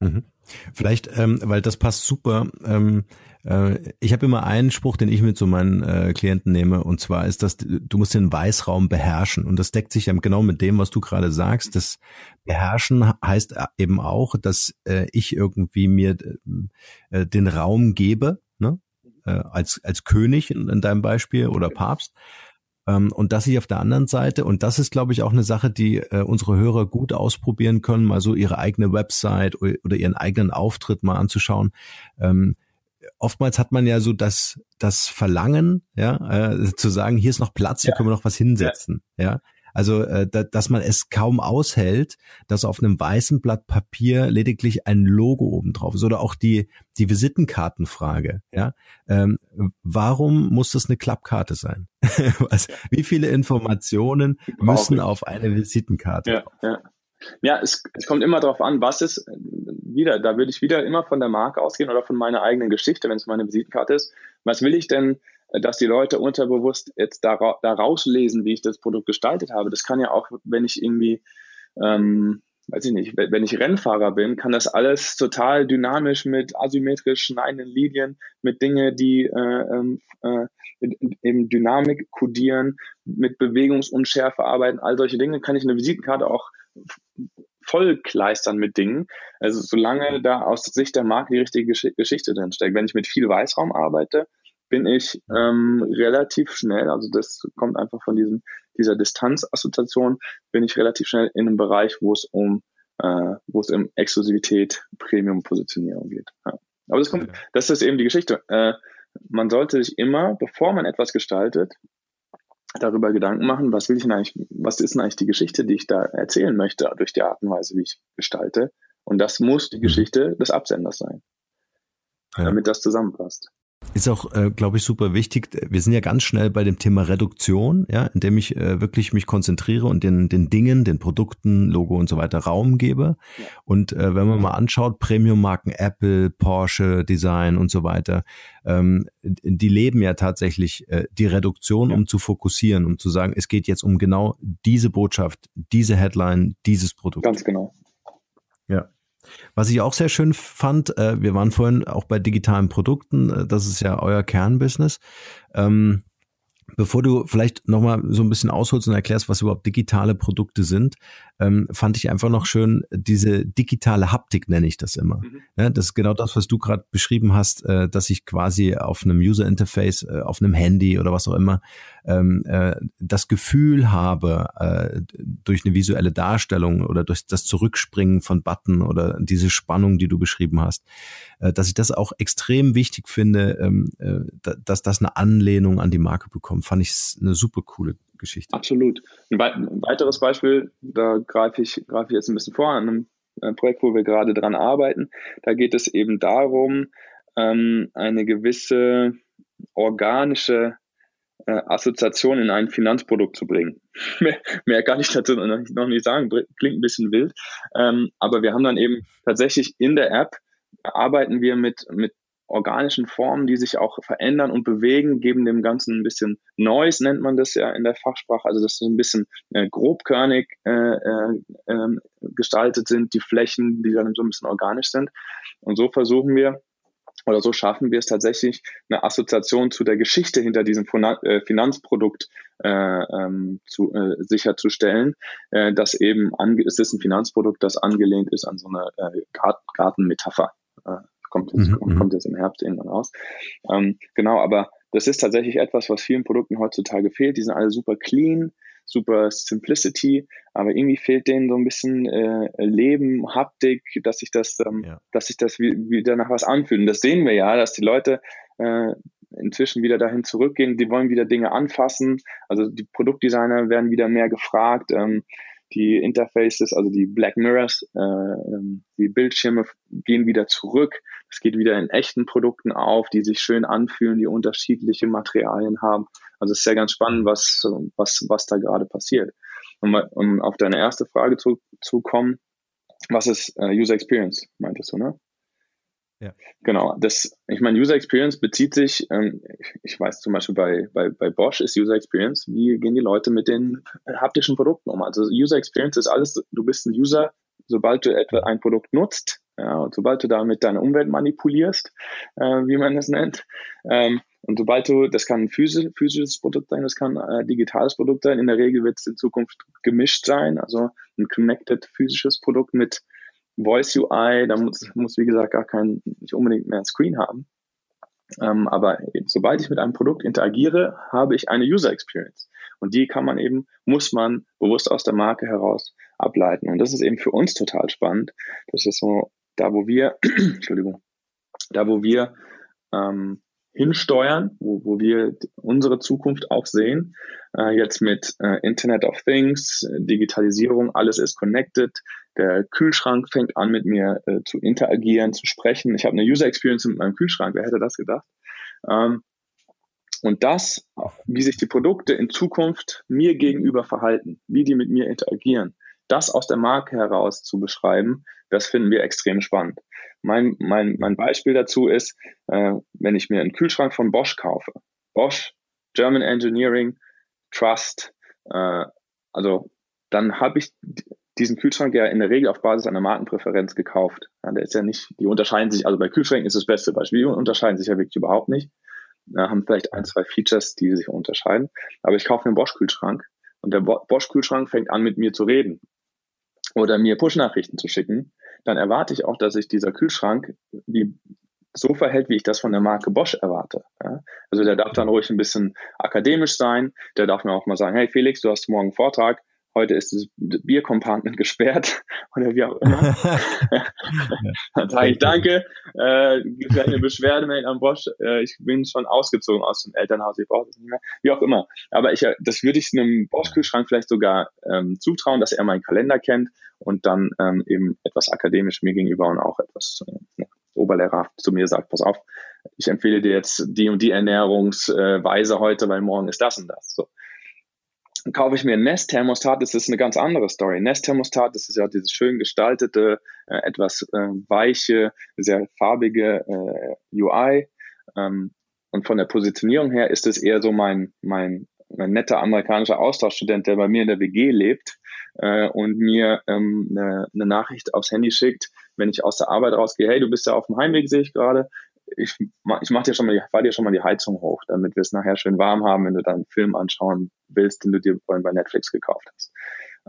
[0.00, 0.24] Mhm.
[0.72, 2.48] Vielleicht, ähm, weil das passt super.
[2.64, 3.04] Ähm,
[3.44, 7.00] äh, ich habe immer einen Spruch, den ich mit so meinen äh, Klienten nehme, und
[7.00, 9.44] zwar ist das, du musst den Weißraum beherrschen.
[9.44, 11.76] Und das deckt sich ja genau mit dem, was du gerade sagst.
[11.76, 11.98] Das
[12.44, 16.16] Beherrschen heißt eben auch, dass äh, ich irgendwie mir
[17.10, 18.78] äh, den Raum gebe, ne?
[19.24, 22.12] äh, als, als König in, in deinem Beispiel oder Papst
[22.96, 25.70] und dass ich auf der anderen Seite, und das ist, glaube ich, auch eine Sache,
[25.70, 30.50] die äh, unsere Hörer gut ausprobieren können, mal so ihre eigene Website oder ihren eigenen
[30.50, 31.72] Auftritt mal anzuschauen.
[32.18, 32.56] Ähm,
[33.18, 37.54] oftmals hat man ja so das, das Verlangen, ja, äh, zu sagen, hier ist noch
[37.54, 37.96] Platz, hier ja.
[37.96, 39.24] können wir noch was hinsetzen, ja.
[39.24, 39.40] ja?
[39.74, 44.86] Also, äh, da, dass man es kaum aushält, dass auf einem weißen Blatt Papier lediglich
[44.86, 46.04] ein Logo oben drauf ist.
[46.04, 48.42] Oder auch die, die Visitenkartenfrage.
[48.52, 48.74] Ja?
[49.08, 49.38] Ähm,
[49.82, 51.88] warum muss das eine Klappkarte sein?
[52.50, 56.30] Was, wie viele Informationen müssen auf eine Visitenkarte?
[56.30, 56.82] Ja, ja.
[57.42, 59.26] ja es, es kommt immer darauf an, was ist,
[59.98, 63.08] wieder, da würde ich wieder immer von der Marke ausgehen oder von meiner eigenen Geschichte,
[63.08, 64.12] wenn es meine Visitenkarte ist.
[64.44, 65.18] Was will ich denn
[65.52, 69.70] dass die Leute unterbewusst jetzt da, da rauslesen, wie ich das Produkt gestaltet habe.
[69.70, 71.22] Das kann ja auch, wenn ich irgendwie,
[71.82, 77.22] ähm, weiß ich nicht, wenn ich Rennfahrer bin, kann das alles total dynamisch mit asymmetrisch
[77.22, 79.30] schneidenden Linien, mit Dinge, die äh,
[79.74, 80.46] ähm, äh,
[81.22, 86.50] eben Dynamik kodieren, mit Bewegungsunschärfe arbeiten, all solche Dinge, kann ich eine Visitenkarte auch
[87.64, 89.06] vollkleistern mit Dingen.
[89.40, 92.74] Also solange da aus Sicht der Marke die richtige Geschichte drin steckt.
[92.74, 94.26] Wenn ich mit viel Weißraum arbeite,
[94.68, 98.42] bin ich ähm, relativ schnell, also das kommt einfach von diesem,
[98.76, 100.18] dieser Distanzassoziation,
[100.52, 102.62] bin ich relativ schnell in einem Bereich, wo es um,
[102.98, 106.28] äh, wo es um Exklusivität, Premium-Positionierung geht.
[106.46, 106.58] Ja.
[106.88, 108.42] Aber das kommt, das ist eben die Geschichte.
[108.48, 108.74] Äh,
[109.28, 111.74] man sollte sich immer, bevor man etwas gestaltet,
[112.78, 115.74] darüber Gedanken machen, was will ich denn eigentlich, was ist denn eigentlich die Geschichte, die
[115.74, 118.72] ich da erzählen möchte, durch die Art und Weise, wie ich gestalte.
[119.04, 119.82] Und das muss die mhm.
[119.82, 121.22] Geschichte des Absenders sein,
[122.36, 122.44] ja.
[122.44, 123.50] damit das zusammenpasst.
[123.94, 125.48] Ist auch, äh, glaube ich, super wichtig.
[125.68, 129.26] Wir sind ja ganz schnell bei dem Thema Reduktion, ja, indem ich äh, wirklich mich
[129.26, 133.16] konzentriere und den, den Dingen, den Produkten, Logo und so weiter Raum gebe.
[133.38, 133.44] Ja.
[133.64, 138.24] Und äh, wenn man mal anschaut, Premium-Marken Apple, Porsche, Design und so weiter,
[138.64, 141.96] ähm, die leben ja tatsächlich äh, die Reduktion, ja.
[141.96, 146.54] um zu fokussieren, um zu sagen, es geht jetzt um genau diese Botschaft, diese Headline,
[146.66, 147.24] dieses Produkt.
[147.24, 147.74] Ganz genau.
[149.54, 153.46] Was ich auch sehr schön fand, äh, wir waren vorhin auch bei digitalen Produkten, äh,
[153.46, 155.00] das ist ja euer Kernbusiness.
[155.54, 156.04] Ähm,
[156.78, 160.94] Bevor du vielleicht nochmal so ein bisschen ausholst und erklärst, was überhaupt digitale Produkte sind,
[161.40, 165.16] ähm, fand ich einfach noch schön, diese digitale Haptik nenne ich das immer.
[165.16, 165.40] Mhm.
[165.56, 169.02] Ja, das ist genau das, was du gerade beschrieben hast, äh, dass ich quasi auf
[169.02, 171.62] einem User Interface, äh, auf einem Handy oder was auch immer,
[172.04, 178.44] ähm, äh, das Gefühl habe, äh, durch eine visuelle Darstellung oder durch das Zurückspringen von
[178.44, 180.84] Button oder diese Spannung, die du beschrieben hast,
[181.40, 184.20] dass ich das auch extrem wichtig finde, ähm, äh,
[184.64, 186.64] dass das eine Anlehnung an die Marke bekommt.
[186.64, 188.54] Fand ich eine super coole Geschichte.
[188.54, 189.00] Absolut.
[189.30, 193.06] Ein, weiteres Beispiel, da greife ich, greife ich jetzt ein bisschen vor, an einem
[193.40, 195.10] äh, Projekt, wo wir gerade dran arbeiten.
[195.42, 196.88] Da geht es eben darum,
[197.36, 199.12] ähm, eine gewisse
[199.74, 200.76] organische
[201.46, 203.80] äh, Assoziation in ein Finanzprodukt zu bringen.
[204.66, 206.28] mehr, kann ich dazu noch nicht, noch nicht sagen,
[206.58, 207.32] klingt ein bisschen wild.
[207.76, 210.36] Ähm, aber wir haben dann eben tatsächlich in der App
[210.82, 212.12] arbeiten wir mit, mit
[212.48, 217.20] organischen Formen, die sich auch verändern und bewegen, geben dem Ganzen ein bisschen Noise, nennt
[217.20, 221.40] man das ja in der Fachsprache, also dass so ein bisschen äh, grobkörnig äh, äh,
[221.68, 225.10] ähm, gestaltet sind, die Flächen, die dann so ein bisschen organisch sind.
[225.60, 226.62] Und so versuchen wir,
[227.26, 232.28] oder so schaffen wir es tatsächlich, eine Assoziation zu der Geschichte hinter diesem äh, Finanzprodukt
[232.64, 235.14] äh, ähm, zu, äh, sicherzustellen,
[235.50, 239.20] äh, dass eben, ange es ist ein Finanzprodukt, das angelehnt ist an so eine äh,
[239.76, 240.52] Gartenmetapher.
[240.88, 241.96] Äh, kommt, jetzt, mhm.
[241.96, 243.12] kommt jetzt im Herbst irgendwann raus.
[243.70, 247.36] Ähm, genau, aber das ist tatsächlich etwas, was vielen Produkten heutzutage fehlt.
[247.36, 248.52] Die sind alle super clean,
[248.86, 254.56] super Simplicity, aber irgendwie fehlt denen so ein bisschen äh, Leben, Haptik, dass sich das,
[254.66, 255.00] ähm, ja.
[255.12, 256.80] dass sich das wie, wieder nach was anfühlt.
[256.80, 258.20] Und das sehen wir ja, dass die Leute
[258.56, 258.94] äh,
[259.36, 262.16] inzwischen wieder dahin zurückgehen, die wollen wieder Dinge anfassen.
[262.48, 264.90] Also die Produktdesigner werden wieder mehr gefragt.
[264.92, 265.22] Ähm,
[265.74, 271.00] die Interfaces, also die Black Mirrors, äh, ähm, die Bildschirme gehen wieder zurück.
[271.30, 276.06] Es geht wieder in echten Produkten auf, die sich schön anfühlen, die unterschiedliche Materialien haben.
[276.40, 277.62] Also es ist ja ganz spannend, was,
[277.96, 279.34] was, was da gerade passiert.
[279.80, 282.38] Um, um auf deine erste Frage zu, zu kommen,
[283.10, 285.18] was ist äh, User Experience, meintest du, ne?
[286.20, 286.34] Ja.
[286.62, 289.40] Genau, das, ich meine, User Experience bezieht sich, ähm,
[289.84, 293.30] ich, weiß zum Beispiel bei, bei, bei Bosch ist User Experience, wie gehen die Leute
[293.30, 293.84] mit den
[294.16, 295.02] haptischen Produkten um?
[295.02, 297.32] Also User Experience ist alles, du bist ein User,
[297.68, 301.92] sobald du etwa ein Produkt nutzt, ja, und sobald du damit deine Umwelt manipulierst,
[302.36, 303.44] äh, wie man das nennt,
[303.88, 307.46] ähm, und sobald du, das kann ein physisch, physisches Produkt sein, das kann ein äh,
[307.46, 311.88] digitales Produkt sein, in der Regel wird es in Zukunft gemischt sein, also ein connected
[311.94, 313.02] physisches Produkt mit
[313.62, 317.46] Voice UI, da muss, muss wie gesagt gar kein, nicht unbedingt mehr ein Screen haben.
[318.40, 322.48] Ähm, aber sobald ich mit einem Produkt interagiere, habe ich eine User Experience.
[322.78, 326.68] Und die kann man eben, muss man bewusst aus der Marke heraus ableiten.
[326.70, 328.32] Und das ist eben für uns total spannend.
[328.68, 331.02] Das ist so, da wo wir, Entschuldigung,
[331.70, 332.34] da wo wir
[332.92, 333.42] ähm,
[333.78, 337.14] hinsteuern, wo, wo wir unsere Zukunft auch sehen.
[337.56, 341.96] Äh, jetzt mit äh, Internet of Things, Digitalisierung, alles ist connected.
[342.36, 345.94] Der Kühlschrank fängt an, mit mir äh, zu interagieren, zu sprechen.
[345.94, 347.54] Ich habe eine User Experience mit meinem Kühlschrank.
[347.54, 348.26] Wer hätte das gedacht?
[348.90, 349.22] Ähm,
[350.22, 350.84] und das,
[351.26, 355.76] wie sich die Produkte in Zukunft mir gegenüber verhalten, wie die mit mir interagieren,
[356.08, 359.78] das aus der Marke heraus zu beschreiben, das finden wir extrem spannend.
[360.22, 362.16] Mein, mein, mein Beispiel dazu ist,
[362.48, 364.72] äh, wenn ich mir einen Kühlschrank von Bosch kaufe.
[365.14, 365.52] Bosch,
[365.94, 366.98] German Engineering,
[367.50, 368.12] Trust,
[368.46, 368.84] äh,
[369.32, 369.70] also
[370.10, 370.72] dann habe ich
[371.38, 374.28] diesen Kühlschrank ja in der Regel auf Basis einer Markenpräferenz gekauft.
[374.44, 377.20] Ja, der ist ja nicht, die unterscheiden sich, also bei Kühlschränken ist das beste Beispiel,
[377.20, 378.70] die unterscheiden sich ja wirklich überhaupt nicht.
[379.26, 381.68] Ja, haben vielleicht ein, zwei Features, die sich unterscheiden.
[382.02, 383.24] Aber ich kaufe einen Bosch-Kühlschrank
[383.60, 385.80] und der Bosch-Kühlschrank fängt an, mit mir zu reden
[386.74, 388.32] oder mir Push-Nachrichten zu schicken,
[388.64, 390.54] dann erwarte ich auch, dass sich dieser Kühlschrank
[390.86, 391.14] wie
[391.74, 393.84] so verhält, wie ich das von der Marke Bosch erwarte.
[394.02, 394.20] Ja?
[394.50, 397.96] Also der darf dann ruhig ein bisschen akademisch sein, der darf mir auch mal sagen,
[397.96, 399.42] hey Felix, du hast morgen Vortrag,
[399.74, 402.02] heute ist das Biercompartment gesperrt
[402.36, 403.16] oder wie auch immer.
[404.74, 405.64] Dann sage ich danke,
[405.94, 410.48] äh, gibt eine Beschwerdemail an Bosch, äh, ich bin schon ausgezogen aus dem Elternhaus, ich
[410.48, 411.68] brauche das nicht mehr, wie auch immer.
[411.90, 415.82] Aber ich, äh, das würde ich einem Bosch-Kühlschrank vielleicht sogar ähm, zutrauen, dass er meinen
[415.82, 420.44] Kalender kennt und dann ähm, eben etwas akademisch mir gegenüber und auch etwas äh,
[420.74, 422.18] oberlehrerhaft zu mir sagt, pass auf,
[422.76, 426.94] ich empfehle dir jetzt die und die Ernährungsweise heute, weil morgen ist das und das.
[426.94, 427.08] So
[428.32, 430.80] kaufe ich mir ein Nest-Thermostat, das ist eine ganz andere Story.
[430.80, 437.68] Nest-Thermostat, das ist ja dieses schön gestaltete, äh, etwas äh, weiche, sehr farbige äh, UI.
[438.16, 438.52] Ähm,
[438.90, 443.66] und von der Positionierung her ist es eher so mein, mein, mein netter amerikanischer Austauschstudent,
[443.66, 444.98] der bei mir in der WG lebt
[445.34, 449.74] äh, und mir ähm, eine, eine Nachricht aufs Handy schickt, wenn ich aus der Arbeit
[449.74, 451.68] rausgehe, hey, du bist ja auf dem Heimweg, sehe ich gerade,
[452.16, 454.96] ich, ich mach dir schon mal die, fahr dir schon mal die Heizung hoch, damit
[454.96, 458.00] wir es nachher schön warm haben, wenn du dann einen Film anschauen willst, den du
[458.00, 459.52] dir vorhin bei Netflix gekauft hast.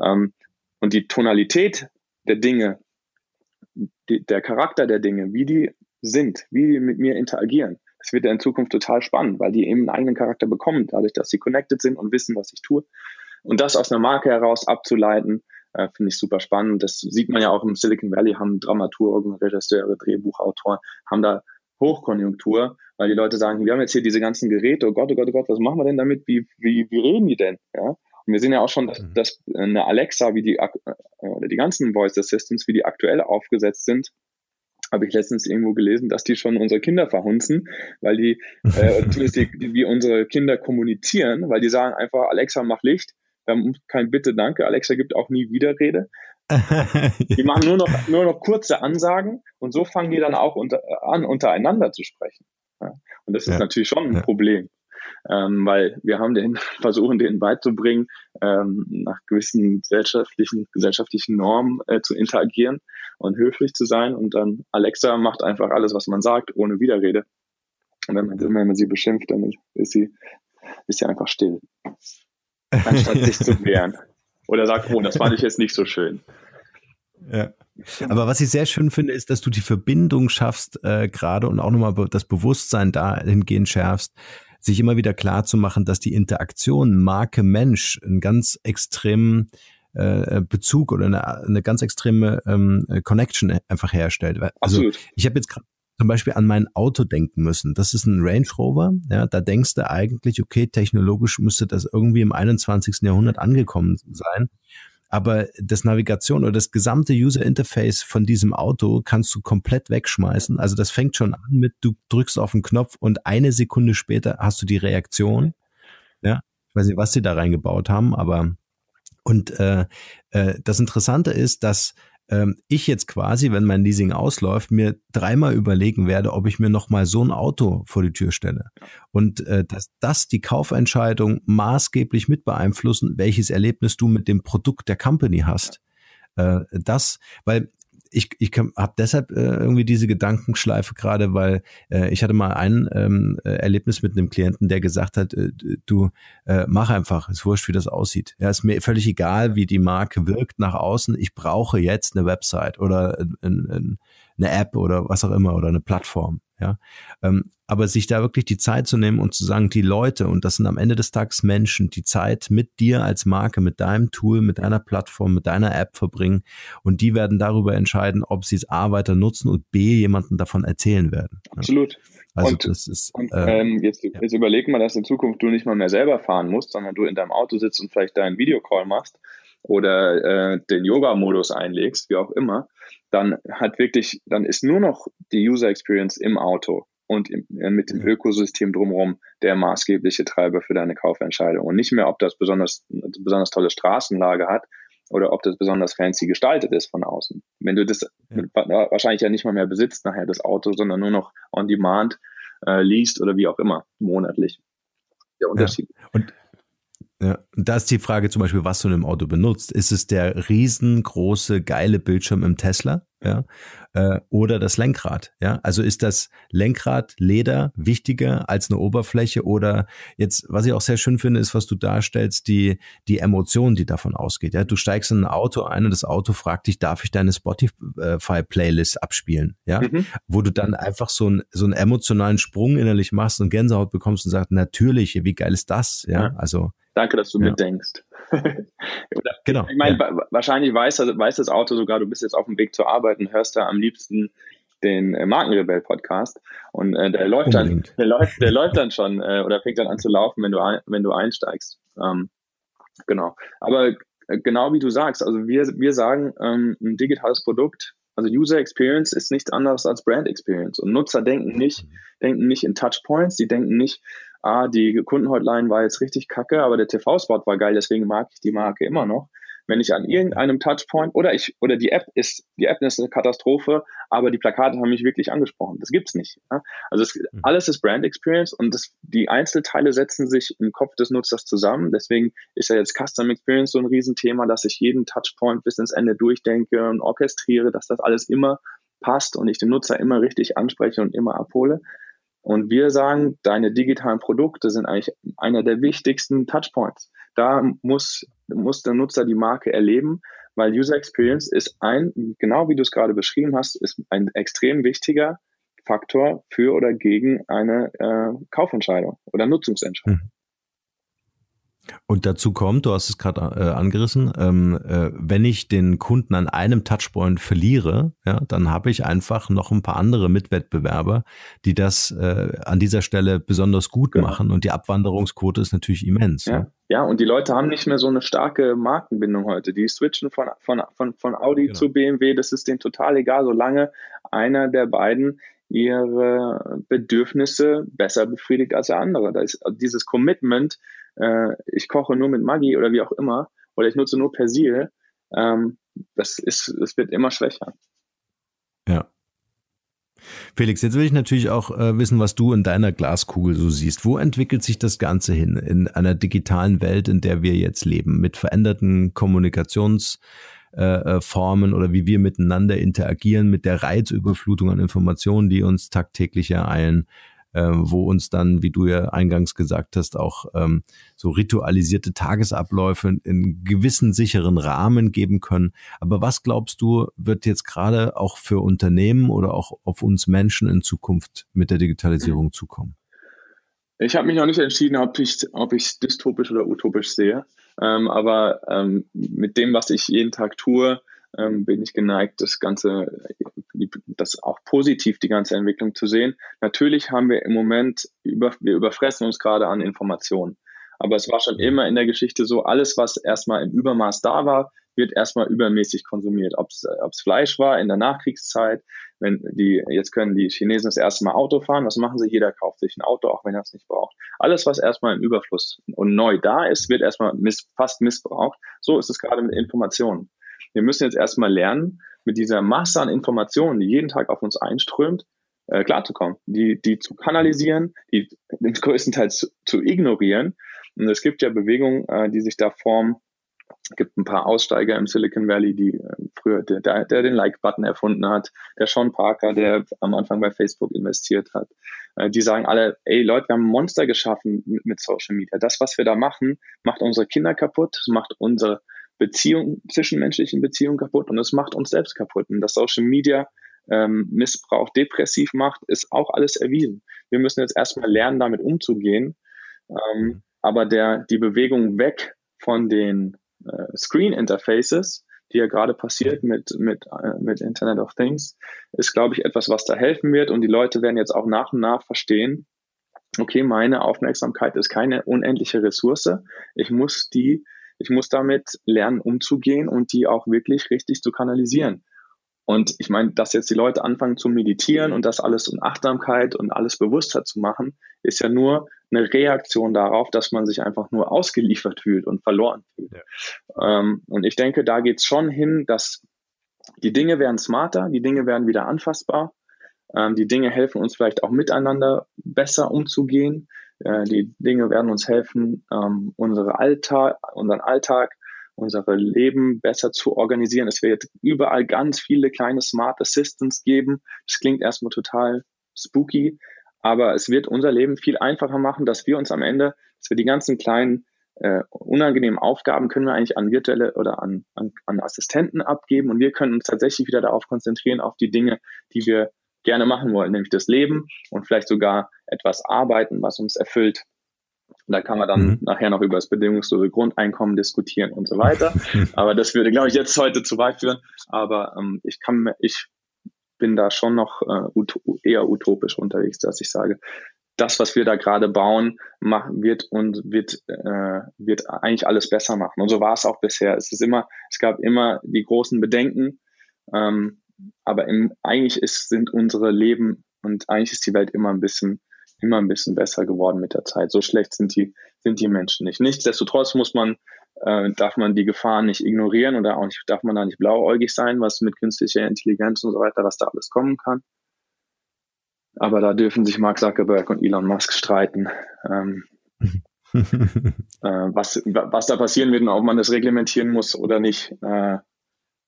[0.02, 0.34] Ähm,
[0.80, 1.90] und die Tonalität
[2.28, 2.80] der Dinge,
[4.10, 5.72] die, der Charakter der Dinge, wie die
[6.02, 9.68] sind, wie die mit mir interagieren, das wird ja in Zukunft total spannend, weil die
[9.68, 12.84] eben einen eigenen Charakter bekommen, dadurch, dass sie connected sind und wissen, was ich tue.
[13.44, 15.44] Und das aus einer Marke heraus abzuleiten,
[15.74, 16.82] äh, finde ich super spannend.
[16.84, 20.80] Das sieht man ja auch im Silicon Valley, haben Dramaturgen, Regisseure, Drehbuchautoren,
[21.10, 21.44] haben da
[21.80, 25.16] Hochkonjunktur, weil die Leute sagen, wir haben jetzt hier diese ganzen Geräte, oh Gott, oh
[25.16, 26.24] Gott, oh Gott, was machen wir denn damit?
[26.28, 27.58] Wie, wie, wie reden die denn?
[27.76, 27.90] Ja?
[27.90, 29.14] Und wir sehen ja auch schon, dass, mhm.
[29.14, 30.68] dass eine Alexa, wie die, äh,
[31.20, 34.10] oder die ganzen Voice Assistants, wie die aktuell aufgesetzt sind,
[34.92, 37.68] habe ich letztens irgendwo gelesen, dass die schon unsere Kinder verhunzen,
[38.02, 42.82] weil die, äh, zumindest die, wie unsere Kinder kommunizieren, weil die sagen einfach, Alexa, mach
[42.84, 43.14] Licht,
[43.48, 46.10] haben kein Bitte, danke, Alexa gibt auch nie Widerrede.
[47.20, 50.82] die machen nur noch, nur noch kurze Ansagen und so fangen die dann auch unter,
[51.04, 52.46] an, untereinander zu sprechen.
[52.82, 52.94] Ja.
[53.26, 53.60] Und das ist ja.
[53.60, 54.22] natürlich schon ein ja.
[54.22, 54.70] Problem
[55.30, 58.08] ähm, weil wir haben den versuchen, denen beizubringen,
[58.42, 62.80] ähm, nach gewissen gesellschaftlichen, gesellschaftlichen Normen äh, zu interagieren
[63.18, 64.16] und höflich zu sein.
[64.16, 67.24] Und dann Alexa macht einfach alles, was man sagt, ohne Widerrede.
[68.08, 70.14] Und wenn man, wenn man sie beschimpft, dann ist sie,
[70.88, 71.60] ist sie einfach still.
[72.72, 73.98] Anstatt sich zu wehren.
[74.50, 76.22] Oder sagt, oh, das fand ich jetzt nicht so schön.
[77.32, 77.54] Ja.
[78.10, 81.60] Aber was ich sehr schön finde, ist, dass du die Verbindung schaffst, äh, gerade und
[81.60, 84.12] auch nochmal das Bewusstsein dahingehend schärfst,
[84.60, 89.52] sich immer wieder klar zu machen, dass die Interaktion Marke-Mensch einen ganz extremen
[89.94, 94.42] äh, Bezug oder eine, eine ganz extreme ähm, Connection einfach herstellt.
[94.60, 95.00] Also Absolut.
[95.16, 95.66] ich habe jetzt gerade
[96.00, 97.74] zum Beispiel an mein Auto denken müssen.
[97.74, 98.94] Das ist ein Range Rover.
[99.10, 103.00] Ja, da denkst du eigentlich, okay, technologisch müsste das irgendwie im 21.
[103.02, 104.50] Jahrhundert angekommen sein
[105.10, 110.60] aber das Navigation oder das gesamte User Interface von diesem Auto kannst du komplett wegschmeißen.
[110.60, 114.38] Also das fängt schon an mit, du drückst auf den Knopf und eine Sekunde später
[114.40, 115.56] hast du die Reaktion.
[116.22, 118.56] Ja, ich weiß nicht, was sie da reingebaut haben, aber
[119.24, 119.86] und äh,
[120.30, 121.96] äh, das Interessante ist, dass
[122.30, 126.70] ähm, ich jetzt quasi, wenn mein Leasing ausläuft, mir dreimal überlegen werde, ob ich mir
[126.70, 128.66] nochmal so ein Auto vor die Tür stelle.
[129.12, 134.90] Und äh, dass das die Kaufentscheidung maßgeblich mit beeinflussen, welches Erlebnis du mit dem Produkt
[134.90, 135.82] der Company hast.
[136.36, 137.72] Äh, das, weil
[138.12, 142.90] ich, ich habe deshalb äh, irgendwie diese Gedankenschleife gerade, weil äh, ich hatte mal ein
[142.92, 145.52] ähm, äh, Erlebnis mit einem Klienten, der gesagt hat, äh,
[145.86, 146.10] du
[146.46, 148.36] äh, mach einfach, ist wurscht, wie das aussieht.
[148.40, 151.16] Ja, ist mir völlig egal, wie die Marke wirkt nach außen.
[151.20, 153.98] Ich brauche jetzt eine Website oder ein, ein,
[154.38, 156.42] eine App oder was auch immer oder eine Plattform.
[156.60, 156.78] Ja,
[157.24, 160.44] ähm, aber sich da wirklich die Zeit zu nehmen und zu sagen, die Leute, und
[160.44, 164.12] das sind am Ende des Tages Menschen, die Zeit mit dir als Marke, mit deinem
[164.12, 166.44] Tool, mit deiner Plattform, mit deiner App verbringen
[166.84, 170.64] und die werden darüber entscheiden, ob sie es A weiter nutzen und B jemanden davon
[170.64, 171.42] erzählen werden.
[171.52, 171.98] Absolut.
[172.36, 173.14] Also und, das ist.
[173.14, 174.12] Und, äh, ähm, jetzt, ja.
[174.20, 177.06] jetzt überleg mal, dass in Zukunft du nicht mal mehr selber fahren musst, sondern du
[177.06, 179.20] in deinem Auto sitzt und vielleicht deinen Videocall machst
[179.62, 182.68] oder äh, den Yoga-Modus einlegst, wie auch immer
[183.12, 187.70] dann hat wirklich, dann ist nur noch die User Experience im Auto und im, äh,
[187.70, 192.38] mit dem Ökosystem drumherum der maßgebliche Treiber für deine Kaufentscheidung und nicht mehr, ob das
[192.38, 194.66] besonders, besonders tolle Straßenlage hat
[195.10, 197.42] oder ob das besonders fancy gestaltet ist von außen.
[197.60, 198.44] Wenn du das ja.
[198.92, 202.20] wahrscheinlich ja nicht mal mehr besitzt nachher das Auto, sondern nur noch on demand
[202.68, 204.60] äh, liest oder wie auch immer, monatlich.
[205.42, 205.90] Der Unterschied.
[205.98, 206.10] Ja.
[206.14, 206.34] Und
[207.22, 209.74] ja, da ist die Frage zum Beispiel, was du in einem Auto benutzt.
[209.74, 213.06] Ist es der riesengroße, geile Bildschirm im Tesla?
[213.22, 213.44] Ja,
[213.92, 215.34] äh, oder das Lenkrad.
[215.42, 220.80] Ja, also ist das Lenkrad Leder wichtiger als eine Oberfläche oder jetzt, was ich auch
[220.80, 224.54] sehr schön finde, ist, was du darstellst, die die Emotion, die davon ausgeht.
[224.54, 227.34] Ja, du steigst in ein Auto ein und das Auto fragt dich, darf ich deine
[227.34, 229.58] Spotify Playlist abspielen?
[229.66, 230.06] Ja, mhm.
[230.28, 234.26] wo du dann einfach so, ein, so einen emotionalen Sprung innerlich machst und Gänsehaut bekommst
[234.26, 236.06] und sagst, natürlich, wie geil ist das?
[236.08, 236.34] Ja.
[236.38, 237.46] also Danke, dass du ja.
[237.46, 238.04] mitdenkst.
[239.46, 239.66] genau.
[239.70, 240.18] Ich meine, ja.
[240.32, 243.32] wahrscheinlich weiß, weiß das Auto sogar, du bist jetzt auf dem Weg zur Arbeit und
[243.32, 244.32] hörst da am liebsten
[244.84, 246.42] den äh, Markenrebell Podcast
[246.74, 249.88] und äh, der läuft dann, der läuft, der läuft dann schon äh, oder fängt dann
[249.88, 251.80] an zu laufen, wenn du ein, wenn du einsteigst.
[252.04, 252.30] Ähm,
[253.08, 253.38] genau.
[253.62, 253.96] Aber
[254.28, 258.58] äh, genau wie du sagst, also wir wir sagen, ähm, ein digitales Produkt, also User
[258.58, 261.86] Experience ist nichts anderes als Brand Experience und Nutzer denken nicht
[262.22, 264.02] denken nicht in Touchpoints, die denken nicht
[264.42, 268.40] ah, die Kundenhotline war jetzt richtig kacke, aber der TV-Spot war geil, deswegen mag ich
[268.40, 269.30] die Marke immer noch.
[269.70, 273.10] Wenn ich an irgendeinem Touchpoint oder ich oder die App ist die App ist eine
[273.10, 275.78] Katastrophe, aber die Plakate haben mich wirklich angesprochen.
[275.80, 276.40] Das gibt's nicht.
[276.52, 276.62] Ja?
[276.90, 277.40] Also es, mhm.
[277.44, 281.92] alles ist Brand Experience und das, die Einzelteile setzen sich im Kopf des Nutzers zusammen.
[281.92, 285.92] Deswegen ist ja jetzt Custom Experience so ein Riesenthema, dass ich jeden Touchpoint bis ins
[285.92, 288.60] Ende durchdenke und orchestriere, dass das alles immer
[289.02, 291.80] passt und ich den Nutzer immer richtig anspreche und immer abhole.
[292.42, 297.12] Und wir sagen, deine digitalen Produkte sind eigentlich einer der wichtigsten Touchpoints.
[297.36, 300.22] Da muss, muss der Nutzer die Marke erleben,
[300.56, 304.84] weil User Experience ist ein, genau wie du es gerade beschrieben hast, ist ein extrem
[304.84, 305.40] wichtiger
[305.86, 310.20] Faktor für oder gegen eine äh, Kaufentscheidung oder Nutzungsentscheidung.
[312.08, 316.36] Und dazu kommt, du hast es gerade äh, angerissen, ähm, äh, wenn ich den Kunden
[316.36, 321.24] an einem Touchpoint verliere, ja, dann habe ich einfach noch ein paar andere Mitwettbewerber,
[321.66, 324.28] die das äh, an dieser Stelle besonders gut genau.
[324.28, 326.46] machen und die Abwanderungsquote ist natürlich immens.
[326.46, 326.54] Ja.
[326.54, 326.72] ja.
[326.92, 329.74] Ja, und die Leute haben nicht mehr so eine starke Markenbindung heute.
[329.74, 331.74] Die switchen von, von, von, von Audi genau.
[331.76, 333.92] zu BMW, das ist denen total egal, solange
[334.32, 339.32] einer der beiden ihre Bedürfnisse besser befriedigt als der andere.
[339.32, 340.80] Da ist dieses Commitment,
[341.16, 344.90] äh, ich koche nur mit Maggi oder wie auch immer, oder ich nutze nur Persil,
[345.36, 345.78] ähm,
[346.16, 347.74] das ist, es wird immer schwächer.
[348.88, 349.10] Ja.
[350.56, 354.04] Felix, jetzt will ich natürlich auch äh, wissen, was du in deiner Glaskugel so siehst.
[354.06, 358.20] Wo entwickelt sich das Ganze hin in einer digitalen Welt, in der wir jetzt leben,
[358.20, 360.20] mit veränderten Kommunikationsformen
[360.74, 366.52] äh, äh oder wie wir miteinander interagieren, mit der Reizüberflutung an Informationen, die uns tagtäglich
[366.52, 367.08] ereilen?
[367.54, 370.84] Ähm, wo uns dann, wie du ja eingangs gesagt hast, auch ähm,
[371.16, 375.74] so ritualisierte Tagesabläufe in gewissen sicheren Rahmen geben können.
[376.00, 380.68] Aber was glaubst du, wird jetzt gerade auch für Unternehmen oder auch auf uns Menschen
[380.68, 382.96] in Zukunft mit der Digitalisierung zukommen?
[383.98, 387.46] Ich habe mich noch nicht entschieden, ob ich ob ich dystopisch oder utopisch sehe.
[387.82, 391.02] Ähm, aber ähm, mit dem, was ich jeden Tag tue,
[391.38, 393.12] ähm, bin ich geneigt, das Ganze,
[394.08, 396.36] das auch positiv, die ganze Entwicklung zu sehen.
[396.62, 400.58] Natürlich haben wir im Moment, über, wir überfressen uns gerade an Informationen.
[401.00, 404.46] Aber es war schon immer in der Geschichte so, alles, was erstmal im Übermaß da
[404.46, 406.56] war, wird erstmal übermäßig konsumiert.
[406.58, 406.86] Ob es
[407.22, 408.84] Fleisch war in der Nachkriegszeit,
[409.20, 412.30] wenn die, jetzt können die Chinesen das erste Mal Auto fahren, was machen sie?
[412.30, 414.16] Jeder kauft sich ein Auto, auch wenn er es nicht braucht.
[414.40, 418.60] Alles, was erstmal im Überfluss und neu da ist, wird erstmal miss, fast missbraucht.
[418.82, 420.30] So ist es gerade mit Informationen.
[420.74, 424.58] Wir müssen jetzt erstmal lernen, mit dieser Masse an Informationen, die jeden Tag auf uns
[424.58, 425.26] einströmt,
[425.68, 428.28] äh, klarzukommen, die, die zu kanalisieren, die
[428.60, 430.56] größtenteils zu, zu ignorieren.
[430.96, 433.16] Und es gibt ja Bewegungen, äh, die sich da formen.
[433.90, 437.34] Es gibt ein paar Aussteiger im Silicon Valley, die äh, früher, der, der, der den
[437.34, 441.70] Like-Button erfunden hat, der Sean Parker, der am Anfang bei Facebook investiert hat.
[442.16, 445.58] Äh, die sagen alle, ey Leute, wir haben ein Monster geschaffen mit, mit Social Media.
[445.60, 448.82] Das, was wir da machen, macht unsere Kinder kaputt, macht unsere
[449.20, 452.50] Beziehung, zwischenmenschlichen Beziehungen kaputt und es macht uns selbst kaputt.
[452.50, 453.48] Und dass Social Media
[453.92, 457.04] ähm, Missbrauch depressiv macht, ist auch alles erwiesen.
[457.30, 459.36] Wir müssen jetzt erstmal lernen, damit umzugehen.
[459.90, 466.44] Ähm, aber der, die Bewegung weg von den äh, Screen Interfaces, die ja gerade passiert
[466.44, 468.58] mit, mit, äh, mit Internet of Things,
[468.94, 470.52] ist, glaube ich, etwas, was da helfen wird.
[470.52, 472.68] Und die Leute werden jetzt auch nach und nach verstehen,
[473.38, 476.30] okay, meine Aufmerksamkeit ist keine unendliche Ressource.
[476.76, 477.64] Ich muss die
[478.00, 482.04] ich muss damit lernen, umzugehen und die auch wirklich richtig zu kanalisieren.
[482.66, 486.56] Und ich meine, dass jetzt die Leute anfangen zu meditieren und das alles in Achtsamkeit
[486.56, 491.10] und alles bewusster zu machen, ist ja nur eine Reaktion darauf, dass man sich einfach
[491.10, 493.12] nur ausgeliefert fühlt und verloren fühlt.
[493.12, 494.00] Ja.
[494.00, 496.22] Ähm, und ich denke, da geht es schon hin, dass
[496.98, 499.54] die Dinge werden smarter, die Dinge werden wieder anfassbar,
[500.16, 503.68] ähm, die Dinge helfen uns vielleicht auch miteinander besser umzugehen.
[504.00, 508.36] Äh, die Dinge werden uns helfen, ähm, unsere Alltag, unseren Alltag,
[508.76, 510.88] unsere Leben besser zu organisieren.
[510.88, 514.22] Es wird überall ganz viele kleine Smart Assistants geben.
[514.48, 515.64] Das klingt erstmal total
[515.98, 516.58] spooky,
[517.02, 520.38] aber es wird unser Leben viel einfacher machen, dass wir uns am Ende, dass wir
[520.38, 521.26] die ganzen kleinen
[521.56, 526.40] äh, unangenehmen Aufgaben können wir eigentlich an virtuelle oder an, an, an Assistenten abgeben und
[526.40, 528.80] wir können uns tatsächlich wieder darauf konzentrieren, auf die Dinge,
[529.14, 529.52] die wir
[529.84, 534.24] gerne machen wollen, nämlich das Leben und vielleicht sogar etwas arbeiten, was uns erfüllt.
[534.90, 535.78] Und da kann man dann mhm.
[535.82, 538.94] nachher noch über das bedingungslose Grundeinkommen diskutieren und so weiter.
[539.34, 541.20] Aber das würde, glaube ich, jetzt heute zu weit führen.
[541.48, 543.08] Aber ähm, ich kann, ich
[543.78, 547.20] bin da schon noch äh, ut eher utopisch unterwegs, dass ich sage,
[547.80, 552.76] das, was wir da gerade bauen, machen, wird und wird, äh, wird eigentlich alles besser
[552.76, 553.02] machen.
[553.02, 553.96] Und so war es auch bisher.
[553.96, 556.60] Es ist immer, es gab immer die großen Bedenken,
[557.14, 557.62] ähm,
[558.04, 562.20] aber im, eigentlich ist, sind unsere Leben und eigentlich ist die Welt immer ein bisschen,
[562.62, 564.32] immer ein bisschen besser geworden mit der Zeit.
[564.32, 566.20] So schlecht sind die, sind die Menschen nicht.
[566.20, 567.38] Nichtsdestotrotz muss man,
[567.82, 571.34] äh, darf man die Gefahren nicht ignorieren oder auch nicht, darf man da nicht blauäugig
[571.34, 574.42] sein, was mit künstlicher Intelligenz und so weiter, was da alles kommen kann.
[575.96, 578.70] Aber da dürfen sich Mark Zuckerberg und Elon Musk streiten.
[579.10, 579.44] Ähm,
[580.34, 580.44] äh,
[581.24, 584.72] was, was da passieren wird und ob man das reglementieren muss oder nicht.
[584.82, 585.18] Äh,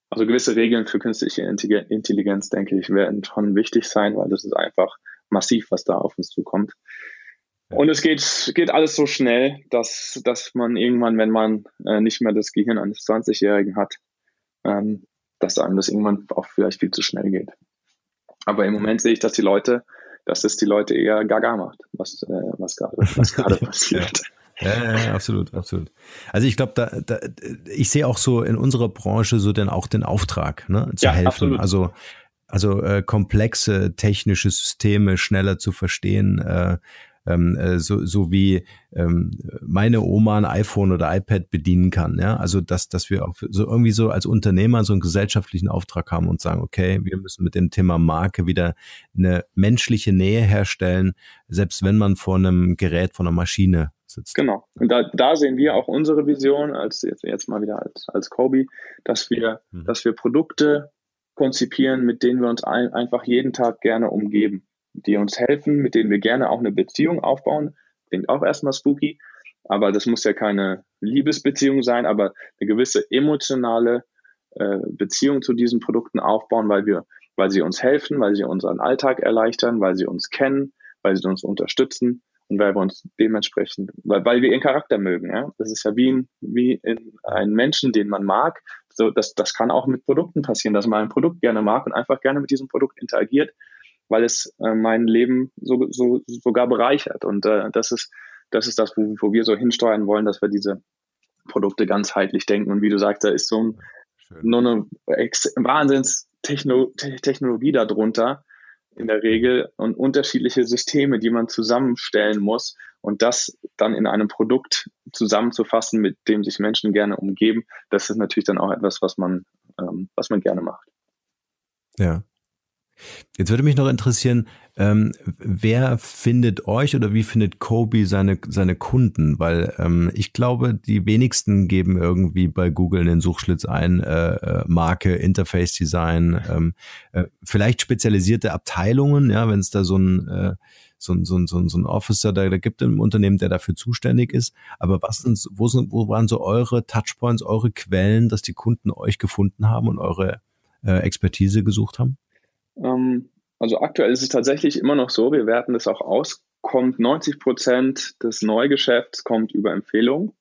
[0.09, 4.53] also gewisse Regeln für künstliche Intelligenz, denke ich, werden schon wichtig sein, weil das ist
[4.53, 4.97] einfach
[5.31, 6.73] massiv, was da auf uns zukommt.
[7.73, 12.21] Und es geht, geht alles so schnell, dass, dass man irgendwann, wenn man äh, nicht
[12.21, 13.95] mehr das Gehirn eines 20-Jährigen hat,
[14.65, 15.07] ähm,
[15.39, 17.49] dass einem das irgendwann auch vielleicht viel zu schnell geht.
[18.45, 19.83] Aber im Moment sehe ich, dass die Leute,
[20.25, 24.21] dass es die Leute eher gaga macht, was, äh, was gerade was gerade passiert.
[24.59, 25.91] Ja, ja, absolut, absolut.
[26.31, 27.19] Also ich glaube, da, da,
[27.65, 31.13] ich sehe auch so in unserer Branche so denn auch den Auftrag, ne, zu ja,
[31.13, 31.27] helfen.
[31.27, 31.59] Absolut.
[31.59, 31.91] Also
[32.51, 36.77] also äh, komplexe technische Systeme schneller zu verstehen, äh,
[37.27, 39.31] ähm, äh, so, so wie ähm,
[39.61, 42.17] meine Oma ein iPhone oder iPad bedienen kann.
[42.19, 42.37] Ja?
[42.37, 46.27] Also dass, dass wir auch so irgendwie so als Unternehmer so einen gesellschaftlichen Auftrag haben
[46.27, 48.75] und sagen, okay, wir müssen mit dem Thema Marke wieder
[49.15, 51.13] eine menschliche Nähe herstellen,
[51.47, 54.35] selbst wenn man vor einem Gerät, vor einer Maschine sitzt.
[54.35, 54.65] Genau.
[54.73, 58.29] Und da, da sehen wir auch unsere Vision als jetzt, jetzt mal wieder als, als
[58.29, 58.65] Kobe,
[59.03, 59.85] dass wir, mhm.
[59.85, 60.91] dass wir Produkte
[61.41, 65.95] konzipieren, mit denen wir uns ein, einfach jeden Tag gerne umgeben die uns helfen, mit
[65.95, 67.75] denen wir gerne auch eine Beziehung aufbauen.
[68.09, 69.19] Klingt auch erstmal spooky,
[69.63, 74.03] aber das muss ja keine Liebesbeziehung sein, aber eine gewisse emotionale
[74.51, 78.79] äh, Beziehung zu diesen Produkten aufbauen, weil wir, weil sie uns helfen, weil sie unseren
[78.79, 80.73] Alltag erleichtern, weil sie uns kennen,
[81.03, 85.29] weil sie uns unterstützen und weil wir uns dementsprechend, weil, weil wir ihren Charakter mögen.
[85.29, 85.51] Ja?
[85.57, 88.61] Das ist ja wie, ein, wie in einen Menschen, den man mag.
[88.93, 91.93] So, das, das kann auch mit Produkten passieren, dass man ein Produkt gerne mag und
[91.93, 93.51] einfach gerne mit diesem Produkt interagiert
[94.09, 97.23] weil es äh, mein Leben so, so, sogar bereichert.
[97.23, 98.11] Und äh, das ist
[98.51, 100.83] das ist das, wo, wo wir so hinsteuern wollen, dass wir diese
[101.47, 102.71] Produkte ganzheitlich denken.
[102.71, 103.79] Und wie du sagst, da ist so ein,
[104.41, 108.43] nur eine Wahnsinns-Technologie darunter
[108.95, 114.27] in der Regel und unterschiedliche Systeme, die man zusammenstellen muss und das dann in einem
[114.27, 119.17] Produkt zusammenzufassen, mit dem sich Menschen gerne umgeben, das ist natürlich dann auch etwas, was
[119.17, 119.45] man,
[119.79, 120.87] ähm, was man gerne macht.
[121.97, 122.23] Ja.
[123.37, 124.47] Jetzt würde mich noch interessieren,
[124.77, 129.37] ähm, wer findet euch oder wie findet Kobe seine, seine Kunden?
[129.37, 134.35] Weil ähm, ich glaube, die wenigsten geben irgendwie bei Google in den Suchschlitz ein, äh,
[134.35, 136.73] äh, Marke, Interface Design, ähm,
[137.11, 140.55] äh, vielleicht spezialisierte Abteilungen, ja, wenn es da so ein äh,
[141.01, 143.75] so so ein, so ein, so ein Officer da, da gibt im Unternehmen, der dafür
[143.75, 144.53] zuständig ist.
[144.77, 148.91] Aber was sind, wo, sind, wo waren so eure Touchpoints, eure Quellen, dass die Kunden
[148.91, 150.41] euch gefunden haben und eure
[150.83, 152.17] äh, Expertise gesucht haben?
[152.77, 156.99] Ähm, also aktuell ist es tatsächlich immer noch so, wir werten das auch aus, kommt
[156.99, 160.33] 90 Prozent des Neugeschäfts kommt über Empfehlungen.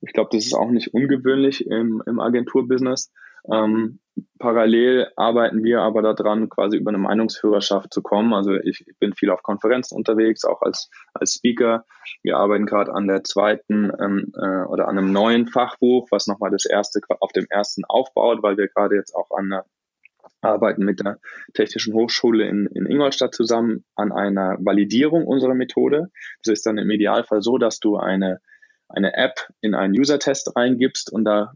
[0.00, 3.12] Ich glaube, das ist auch nicht ungewöhnlich im, im Agenturbusiness.
[3.50, 4.00] Ähm,
[4.38, 8.32] parallel arbeiten wir aber daran, quasi über eine Meinungsführerschaft zu kommen.
[8.34, 11.84] Also ich, ich bin viel auf Konferenzen unterwegs, auch als, als Speaker.
[12.22, 16.50] Wir arbeiten gerade an der zweiten ähm, äh, oder an einem neuen Fachbuch, was nochmal
[16.50, 19.64] das erste auf dem ersten aufbaut, weil wir gerade jetzt auch an einer
[20.42, 21.18] arbeiten mit der
[21.54, 26.10] Technischen Hochschule in, in Ingolstadt zusammen an einer Validierung unserer Methode.
[26.44, 28.40] Das ist dann im Idealfall so, dass du eine,
[28.88, 31.54] eine App in einen User-Test reingibst und da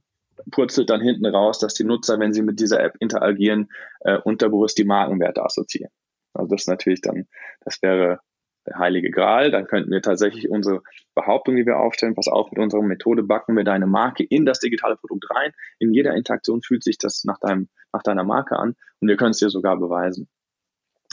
[0.50, 3.68] purzelt dann hinten raus, dass die Nutzer, wenn sie mit dieser App interagieren,
[4.00, 5.92] äh, unterbewusst die Markenwerte assoziieren.
[6.34, 7.26] Also das ist natürlich dann,
[7.64, 8.20] das wäre
[8.66, 9.50] der heilige Gral.
[9.50, 10.82] Dann könnten wir tatsächlich unsere
[11.16, 14.60] Behauptung, die wir aufstellen, pass auf, mit unserer Methode backen wir deine Marke in das
[14.60, 15.50] digitale Produkt rein.
[15.80, 19.30] In jeder Interaktion fühlt sich das nach, deinem, nach deiner Marke an und wir können
[19.30, 20.28] es dir sogar beweisen.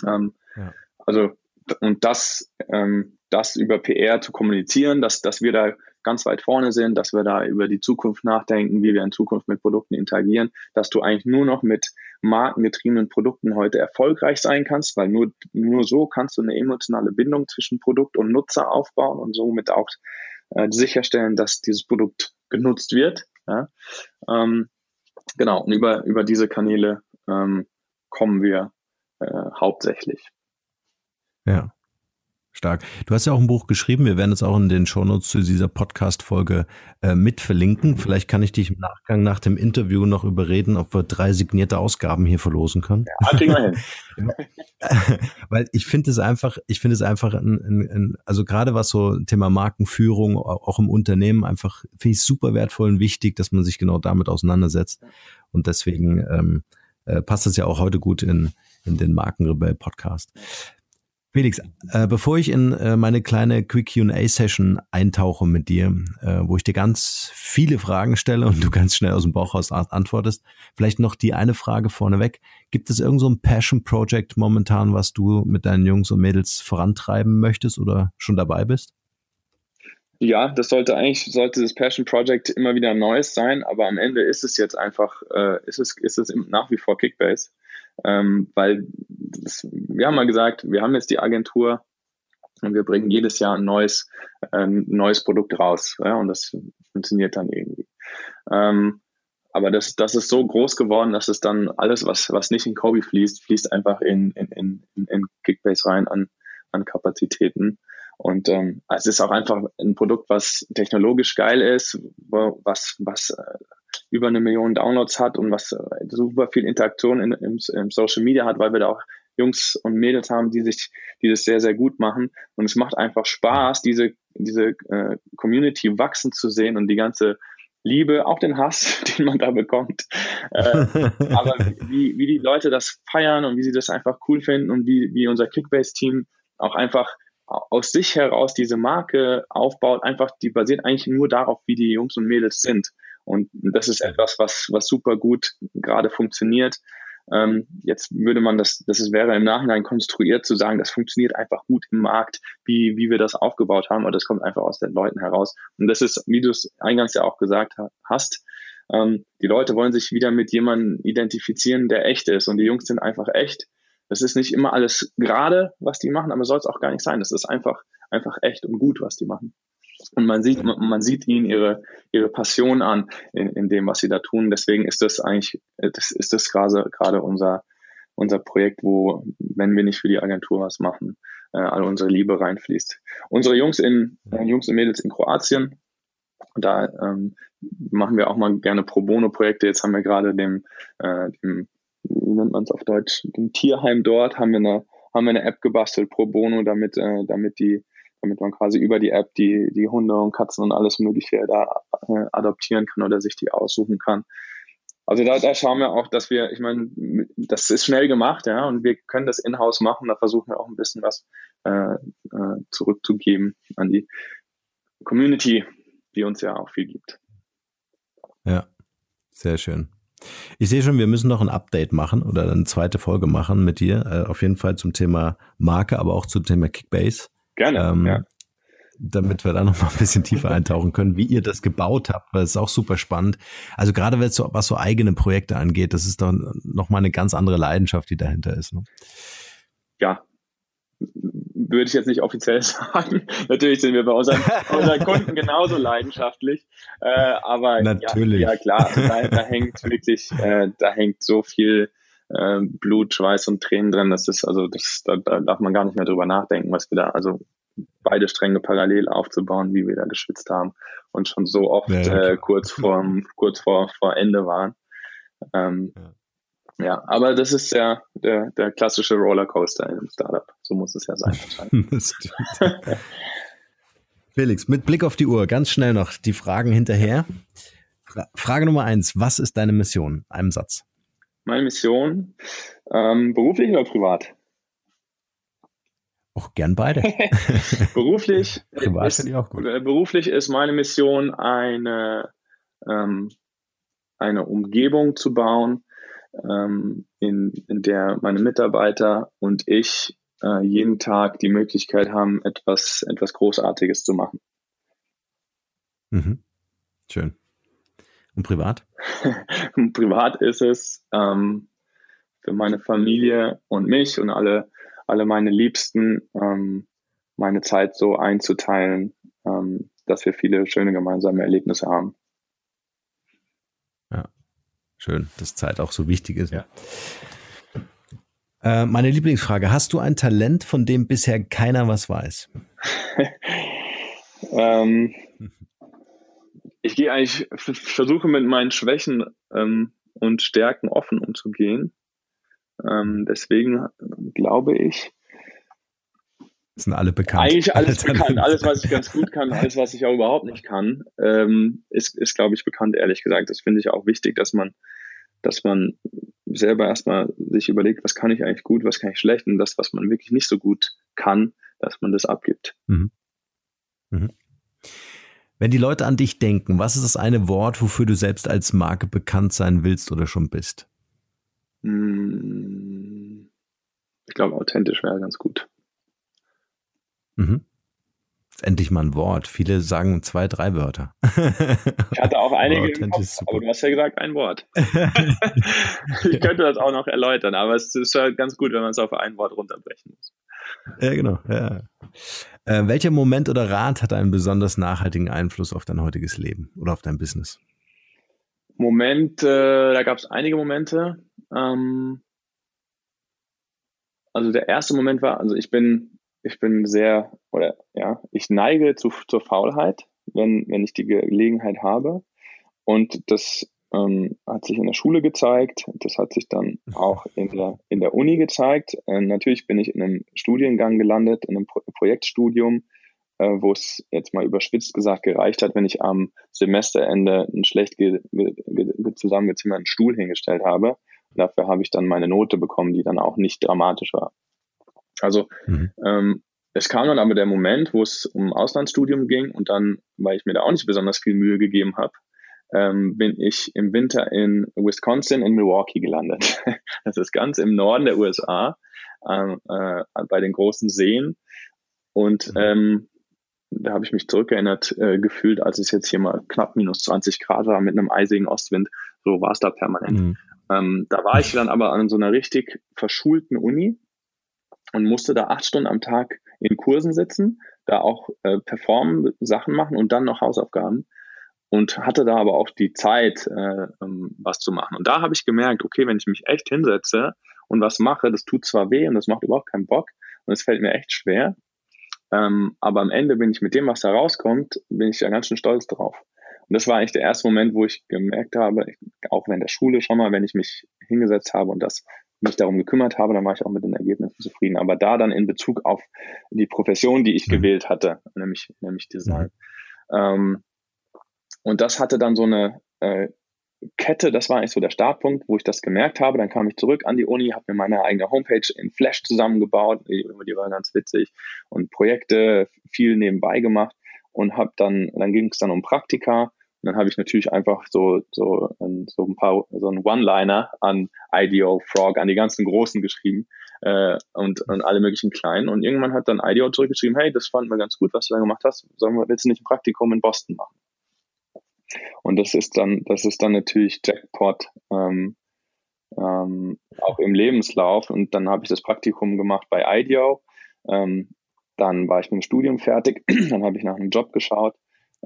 [0.05, 0.73] Ähm, ja.
[0.99, 1.31] Also,
[1.79, 5.73] und das, ähm, das über PR zu kommunizieren, dass, dass wir da
[6.03, 9.47] ganz weit vorne sind, dass wir da über die Zukunft nachdenken, wie wir in Zukunft
[9.47, 11.91] mit Produkten interagieren, dass du eigentlich nur noch mit
[12.21, 17.47] markengetriebenen Produkten heute erfolgreich sein kannst, weil nur, nur so kannst du eine emotionale Bindung
[17.47, 19.87] zwischen Produkt und Nutzer aufbauen und somit auch
[20.51, 23.25] äh, sicherstellen, dass dieses Produkt genutzt wird.
[23.47, 23.67] Ja?
[24.29, 24.69] Ähm,
[25.37, 27.67] genau, und über, über diese Kanäle ähm,
[28.09, 28.71] kommen wir
[29.19, 29.25] äh,
[29.59, 30.29] hauptsächlich.
[31.45, 31.73] Ja.
[32.53, 32.83] Stark.
[33.07, 34.05] Du hast ja auch ein Buch geschrieben.
[34.05, 36.67] Wir werden es auch in den Shownotes zu dieser Podcast-Folge
[37.01, 37.97] äh, mit verlinken.
[37.97, 41.79] Vielleicht kann ich dich im Nachgang nach dem Interview noch überreden, ob wir drei signierte
[41.79, 43.05] Ausgaben hier verlosen können.
[43.07, 43.73] Ja, kriegen wir
[44.15, 44.31] hin.
[45.49, 48.89] Weil ich finde es einfach, ich finde es einfach, ein, ein, ein, also gerade was
[48.89, 53.63] so Thema Markenführung auch im Unternehmen einfach finde ich super wertvoll und wichtig, dass man
[53.63, 55.01] sich genau damit auseinandersetzt.
[55.51, 56.63] Und deswegen ähm,
[57.05, 58.51] äh, passt es ja auch heute gut in,
[58.85, 60.31] in den Markenrebell Podcast.
[61.35, 61.59] Felix,
[61.91, 66.63] äh, bevor ich in äh, meine kleine Quick QA-Session eintauche mit dir, äh, wo ich
[66.63, 70.43] dir ganz viele Fragen stelle und du ganz schnell aus dem Bauch raus antwortest,
[70.75, 72.39] vielleicht noch die eine Frage vorneweg.
[72.69, 77.39] Gibt es irgend so ein Passion-Project momentan, was du mit deinen Jungs und Mädels vorantreiben
[77.39, 78.93] möchtest oder schon dabei bist?
[80.19, 84.21] Ja, das sollte eigentlich, sollte das Passion Project immer wieder Neues sein, aber am Ende
[84.21, 87.49] ist es jetzt einfach, äh, ist es, ist es nach wie vor Kickbase.
[88.03, 91.83] Ähm, weil das, wir haben mal gesagt, wir haben jetzt die Agentur
[92.61, 94.09] und wir bringen jedes Jahr ein neues,
[94.53, 95.97] ähm, neues Produkt raus.
[96.03, 96.55] Ja, und das
[96.91, 97.87] funktioniert dann irgendwie.
[98.51, 99.01] Ähm,
[99.51, 102.73] aber das, das ist so groß geworden, dass es dann alles, was, was nicht in
[102.73, 104.47] Kobe fließt, fließt einfach in, in,
[104.95, 106.27] in, in Kickbase rein an,
[106.71, 107.77] an Kapazitäten.
[108.17, 113.57] Und ähm, es ist auch einfach ein Produkt, was technologisch geil ist, was, was äh,
[114.13, 118.23] über eine Million Downloads hat und was äh, super viel Interaktion in, im, im Social
[118.23, 119.01] Media hat, weil wir da auch
[119.37, 120.91] Jungs und Mädels haben, die sich,
[121.23, 122.29] die das sehr, sehr gut machen.
[122.53, 127.39] Und es macht einfach Spaß, diese, diese äh, Community wachsen zu sehen und die ganze
[127.81, 130.05] Liebe, auch den Hass, den man da bekommt.
[130.51, 130.61] Äh,
[131.33, 131.55] aber
[131.87, 135.09] wie, wie die Leute das feiern und wie sie das einfach cool finden und wie,
[135.15, 136.27] wie unser Kickbase-Team
[136.59, 141.75] auch einfach aus sich heraus diese Marke aufbaut, einfach, die basiert eigentlich nur darauf, wie
[141.75, 142.91] die Jungs und Mädels sind.
[143.25, 146.77] Und das ist etwas, was, was super gut gerade funktioniert.
[147.31, 151.35] Ähm, jetzt würde man das, das ist, wäre im Nachhinein konstruiert zu sagen, das funktioniert
[151.35, 154.79] einfach gut im Markt, wie, wie wir das aufgebaut haben, aber das kommt einfach aus
[154.79, 155.55] den Leuten heraus.
[155.77, 158.43] Und das ist, wie du es eingangs ja auch gesagt hast,
[158.91, 162.47] ähm, die Leute wollen sich wieder mit jemandem identifizieren, der echt ist.
[162.47, 163.67] Und die Jungs sind einfach echt.
[164.09, 167.03] Das ist nicht immer alles gerade, was die machen, aber soll es auch gar nicht
[167.03, 167.19] sein.
[167.19, 169.53] Das ist einfach, einfach echt und gut, was die machen.
[170.15, 174.09] Und man sieht, man sieht ihnen ihre, ihre Passion an in, in dem, was sie
[174.09, 174.49] da tun.
[174.49, 177.63] Deswegen ist das eigentlich, das ist das gerade, gerade unser,
[178.15, 181.17] unser Projekt, wo, wenn wir nicht für die Agentur was machen,
[181.53, 182.99] äh, all unsere Liebe reinfließt.
[183.29, 185.79] Unsere Jungs in, äh, Jungs und Mädels in Kroatien,
[186.55, 187.35] da ähm,
[187.91, 189.67] machen wir auch mal gerne Pro Bono-Projekte.
[189.67, 190.63] Jetzt haben wir gerade dem,
[190.99, 191.67] äh, dem
[192.03, 195.43] wie nennt man es auf Deutsch, dem Tierheim dort, haben wir eine, haben wir eine
[195.43, 197.83] App gebastelt, Pro Bono, damit, äh, damit die
[198.23, 201.81] damit man quasi über die App die, die Hunde und Katzen und alles Mögliche da
[202.07, 204.23] äh, adoptieren kann oder sich die aussuchen kann.
[205.05, 206.89] Also da, da schauen wir auch, dass wir, ich meine,
[207.35, 210.07] das ist schnell gemacht, ja, und wir können das in-house machen.
[210.07, 211.25] Da versuchen wir auch ein bisschen was
[211.65, 214.07] äh, äh, zurückzugeben an die
[215.03, 215.65] Community,
[216.15, 217.19] die uns ja auch viel gibt.
[218.45, 218.67] Ja,
[219.31, 219.89] sehr schön.
[220.57, 223.81] Ich sehe schon, wir müssen noch ein Update machen oder eine zweite Folge machen mit
[223.81, 224.05] dir.
[224.05, 227.27] Äh, auf jeden Fall zum Thema Marke, aber auch zum Thema Kickbase.
[227.55, 228.23] Gerne, ähm, ja.
[228.99, 232.33] Damit wir da noch mal ein bisschen tiefer eintauchen können, wie ihr das gebaut habt,
[232.33, 233.37] weil es ist auch super spannend.
[233.75, 236.31] Also gerade wenn es so, was so eigene Projekte angeht, das ist doch
[236.63, 238.73] noch mal eine ganz andere Leidenschaft, die dahinter ist.
[238.73, 238.83] Ne?
[239.99, 240.23] Ja,
[241.73, 243.27] würde ich jetzt nicht offiziell sagen.
[243.49, 246.65] Natürlich sind wir bei unseren, unseren Kunden genauso leidenschaftlich.
[247.01, 248.41] Äh, aber Natürlich.
[248.41, 251.89] Ja, ja klar, da, da hängt wirklich, äh, da hängt so viel
[252.33, 254.09] äh, Blut, Schweiß und Tränen drin.
[254.09, 256.97] Das ist also, das, da, da darf man gar nicht mehr drüber nachdenken, was wir
[256.97, 257.39] da, also
[258.03, 260.73] beide Stränge parallel aufzubauen, wie wir da geschwitzt haben
[261.11, 263.03] und schon so oft ja, äh, kurz vor
[263.35, 264.75] kurz vor, vor Ende waren.
[265.53, 265.93] Ähm,
[266.79, 266.85] ja.
[266.85, 267.03] ja.
[267.07, 270.51] aber das ist ja der, der klassische Rollercoaster in einem Startup.
[270.61, 271.37] So muss es ja sein.
[274.33, 277.25] Felix, mit Blick auf die Uhr, ganz schnell noch die Fragen hinterher.
[278.35, 280.25] Frage Nummer eins, was ist deine Mission?
[280.29, 280.83] Einem Satz
[281.45, 282.35] meine Mission,
[282.91, 284.35] ähm, beruflich oder privat?
[286.33, 287.01] Auch gern beide.
[287.93, 289.65] beruflich, privat ist, ich auch gut.
[289.65, 292.29] Äh, beruflich ist meine Mission, eine,
[292.87, 293.29] ähm,
[294.17, 295.83] eine Umgebung zu bauen,
[296.33, 303.03] ähm, in, in der meine Mitarbeiter und ich äh, jeden Tag die Möglichkeit haben, etwas,
[303.07, 304.39] etwas Großartiges zu machen.
[306.09, 306.43] Mhm.
[307.11, 307.35] Schön.
[308.35, 308.85] Und privat?
[309.93, 311.69] privat ist es ähm,
[312.41, 314.71] für meine Familie und mich und alle,
[315.07, 316.87] alle meine Liebsten ähm,
[317.37, 319.13] meine Zeit so einzuteilen,
[319.45, 322.15] ähm, dass wir viele schöne gemeinsame Erlebnisse haben.
[324.11, 324.25] Ja,
[324.97, 326.51] schön, dass Zeit auch so wichtig ist.
[326.51, 326.65] Ja.
[328.61, 332.49] Äh, meine Lieblingsfrage: Hast du ein Talent, von dem bisher keiner was weiß?
[334.51, 335.13] ähm,
[336.83, 341.93] ich gehe eigentlich, versuche mit meinen Schwächen ähm, und Stärken offen umzugehen.
[342.87, 343.87] Ähm, deswegen
[344.35, 345.11] glaube ich.
[346.75, 347.43] Sind alle bekannt.
[347.43, 348.37] Eigentlich alles bekannt.
[348.37, 352.17] Alles, was ich ganz gut kann, alles, was ich auch überhaupt nicht kann, ähm, ist,
[352.17, 353.49] ist glaube ich, bekannt, ehrlich gesagt.
[353.49, 354.75] Das finde ich auch wichtig, dass man,
[355.41, 355.97] dass man
[356.45, 359.77] selber erstmal sich überlegt, was kann ich eigentlich gut, was kann ich schlecht und das,
[359.77, 362.75] was man wirklich nicht so gut kann, dass man das abgibt.
[362.87, 363.11] Mhm.
[364.09, 364.33] Mhm.
[365.59, 368.73] Wenn die Leute an dich denken, was ist das eine Wort, wofür du selbst als
[368.73, 370.87] Marke bekannt sein willst oder schon bist?
[371.83, 373.49] Hm,
[374.27, 375.67] ich glaube, authentisch wäre ganz gut.
[377.35, 377.65] Mhm.
[378.61, 379.47] Endlich mal ein Wort.
[379.47, 381.13] Viele sagen zwei, drei Wörter.
[382.11, 384.67] Ich hatte auch einige im Kopf, aber du hast ja gesagt ein Wort.
[384.75, 388.99] ich könnte das auch noch erläutern, aber es ist ja ganz gut, wenn man es
[388.99, 390.33] auf ein Wort runterbrechen muss.
[390.99, 391.39] Ja, genau.
[391.47, 391.81] Ja.
[392.65, 396.93] Äh, welcher Moment oder Rat hat einen besonders nachhaltigen Einfluss auf dein heutiges Leben oder
[396.93, 397.59] auf dein Business?
[398.77, 401.23] Moment, äh, da gab es einige Momente.
[401.55, 402.21] Ähm,
[404.33, 406.12] also der erste Moment war, also ich bin,
[406.43, 411.77] ich bin sehr, oder ja, ich neige zu, zur Faulheit, wenn, wenn ich die Gelegenheit
[411.81, 412.23] habe.
[412.83, 417.49] Und das ähm, hat sich in der Schule gezeigt, das hat sich dann auch in
[417.49, 418.97] der, in der Uni gezeigt.
[419.07, 422.83] Äh, natürlich bin ich in einem Studiengang gelandet, in einem Pro Projektstudium,
[423.37, 427.95] äh, wo es jetzt mal überspitzt gesagt gereicht hat, wenn ich am Semesterende einen schlecht
[429.15, 430.97] zusammengezimmerten Stuhl hingestellt habe.
[431.35, 434.33] Dafür habe ich dann meine Note bekommen, die dann auch nicht dramatisch war.
[435.21, 435.91] Also mhm.
[436.05, 436.43] ähm,
[436.73, 440.45] es kam dann aber der Moment, wo es um Auslandsstudium ging und dann, weil ich
[440.45, 442.13] mir da auch nicht besonders viel Mühe gegeben habe,
[442.73, 446.63] ähm, bin ich im Winter in Wisconsin in Milwaukee gelandet.
[447.05, 448.77] das ist ganz im Norden der USA,
[449.29, 451.37] ähm, äh, bei den großen Seen.
[452.13, 452.61] Und mhm.
[452.61, 453.09] ähm,
[453.69, 457.39] da habe ich mich zurückerinnert äh, gefühlt, als es jetzt hier mal knapp minus 20
[457.39, 458.89] Grad war mit einem eisigen Ostwind.
[459.23, 460.19] So war es da permanent.
[460.19, 460.37] Mhm.
[460.71, 463.99] Ähm, da war ich dann aber an so einer richtig verschulten Uni
[464.93, 469.73] und musste da acht Stunden am Tag in Kursen sitzen, da auch äh, performen, Sachen
[469.73, 471.05] machen und dann noch Hausaufgaben
[471.69, 474.95] und hatte da aber auch die Zeit, äh, ähm, was zu machen.
[474.95, 477.33] Und da habe ich gemerkt, okay, wenn ich mich echt hinsetze
[477.67, 480.09] und was mache, das tut zwar weh und das macht überhaupt keinen Bock
[480.45, 481.55] und es fällt mir echt schwer,
[482.33, 485.47] ähm, aber am Ende bin ich mit dem, was da rauskommt, bin ich ja ganz
[485.47, 486.15] schön stolz drauf.
[486.67, 488.85] Und das war eigentlich der erste Moment, wo ich gemerkt habe,
[489.29, 492.03] auch während der Schule schon mal, wenn ich mich hingesetzt habe und das
[492.43, 494.77] mich darum gekümmert habe, dann war ich auch mit den Ergebnissen zufrieden.
[494.77, 496.01] Aber da dann in Bezug auf
[496.51, 497.53] die Profession, die ich mhm.
[497.53, 499.49] gewählt hatte, nämlich, nämlich Design.
[500.09, 500.17] Mhm.
[500.17, 500.63] Ähm,
[501.63, 503.29] und das hatte dann so eine äh,
[503.97, 506.37] Kette, das war eigentlich so der Startpunkt, wo ich das gemerkt habe.
[506.37, 510.07] Dann kam ich zurück an die Uni, habe mir meine eigene Homepage in Flash zusammengebaut,
[510.07, 511.33] die, die war ganz witzig
[511.69, 513.95] und Projekte viel nebenbei gemacht
[514.31, 516.51] und habe dann, dann ging es dann um Praktika
[516.83, 521.09] und dann habe ich natürlich einfach so, so, so ein paar, so ein One-Liner an
[521.33, 523.47] IDEO, Frog, an die ganzen Großen geschrieben
[523.83, 525.69] äh, und, und alle möglichen Kleinen.
[525.69, 528.41] Und irgendwann hat dann IDEO zurückgeschrieben, hey, das fanden wir ganz gut, was du da
[528.41, 528.85] gemacht hast.
[528.97, 530.75] Sollen wir, willst du nicht ein Praktikum in Boston machen?
[532.21, 535.37] Und das ist dann, das ist dann natürlich Jackpot ähm,
[536.17, 538.09] ähm, auch im Lebenslauf.
[538.09, 540.43] Und dann habe ich das Praktikum gemacht bei IDEO.
[540.89, 541.29] Ähm,
[541.77, 543.23] dann war ich mit dem Studium fertig.
[543.49, 544.75] dann habe ich nach einem Job geschaut.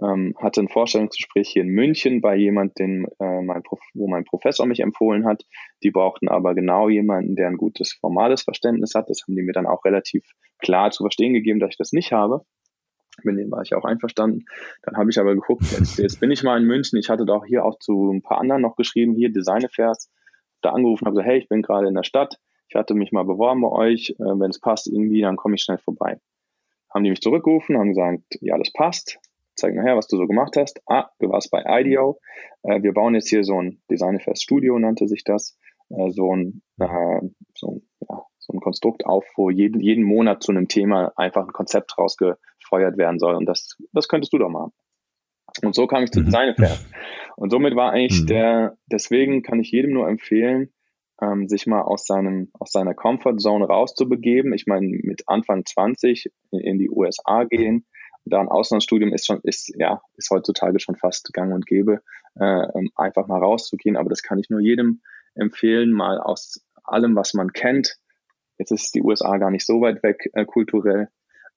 [0.02, 4.82] Ähm, hatte ein Vorstellungsgespräch hier in München bei jemandem, äh, mein wo mein Professor mich
[4.82, 5.44] empfohlen hat.
[5.84, 9.10] Die brauchten aber genau jemanden, der ein gutes formales Verständnis hat.
[9.10, 10.24] Das haben die mir dann auch relativ
[10.60, 12.42] klar zu verstehen gegeben, dass ich das nicht habe.
[13.24, 14.46] Mit dem war ich auch einverstanden.
[14.84, 17.00] Dann habe ich aber geguckt, jetzt, jetzt bin ich mal in München.
[17.00, 20.12] Ich hatte da auch hier auch zu ein paar anderen noch geschrieben, hier Design Affairs.
[20.62, 22.38] Da angerufen, habe gesagt, hey, ich bin gerade in der Stadt.
[22.70, 24.12] Ich hatte mich mal beworben bei euch.
[24.20, 26.20] Äh, Wenn es passt irgendwie, dann komme ich schnell vorbei.
[26.94, 29.20] Haben die mich zurückgerufen, haben gesagt, ja, das passt.
[29.58, 30.82] Zeig mal her, was du so gemacht hast.
[30.86, 32.20] Ah, du warst bei IDEO.
[32.64, 35.58] Äh, wir bauen jetzt hier so ein Design Affairs Studio, nannte sich das.
[35.90, 37.22] Äh, so ein, äh,
[37.56, 41.54] so, ja, so ein Konstrukt auf, wo jeden, jeden Monat zu einem Thema einfach ein
[41.54, 43.36] Konzept rausgefeuert werden soll.
[43.36, 44.72] Und das, das könntest du doch machen.
[45.64, 46.26] Und so kam ich zu mhm.
[46.26, 46.86] Design Affairs.
[47.36, 48.28] Und somit war eigentlich mhm.
[48.28, 50.72] der, deswegen kann ich jedem nur empfehlen,
[51.22, 54.54] ähm, sich mal aus seinem, aus seiner Comfort Zone rauszubegeben.
[54.54, 57.86] Ich meine, mit Anfang 20 in, in die USA gehen,
[58.30, 62.02] da ein Auslandsstudium ist schon, ist, ja, ist heutzutage schon fast gang und gäbe,
[62.36, 63.98] äh, einfach mal rauszugehen.
[63.98, 65.02] Aber das kann ich nur jedem
[65.36, 67.98] empfehlen, mal aus allem, was man kennt,
[68.58, 71.10] Jetzt ist die USA gar nicht so weit weg äh, kulturell,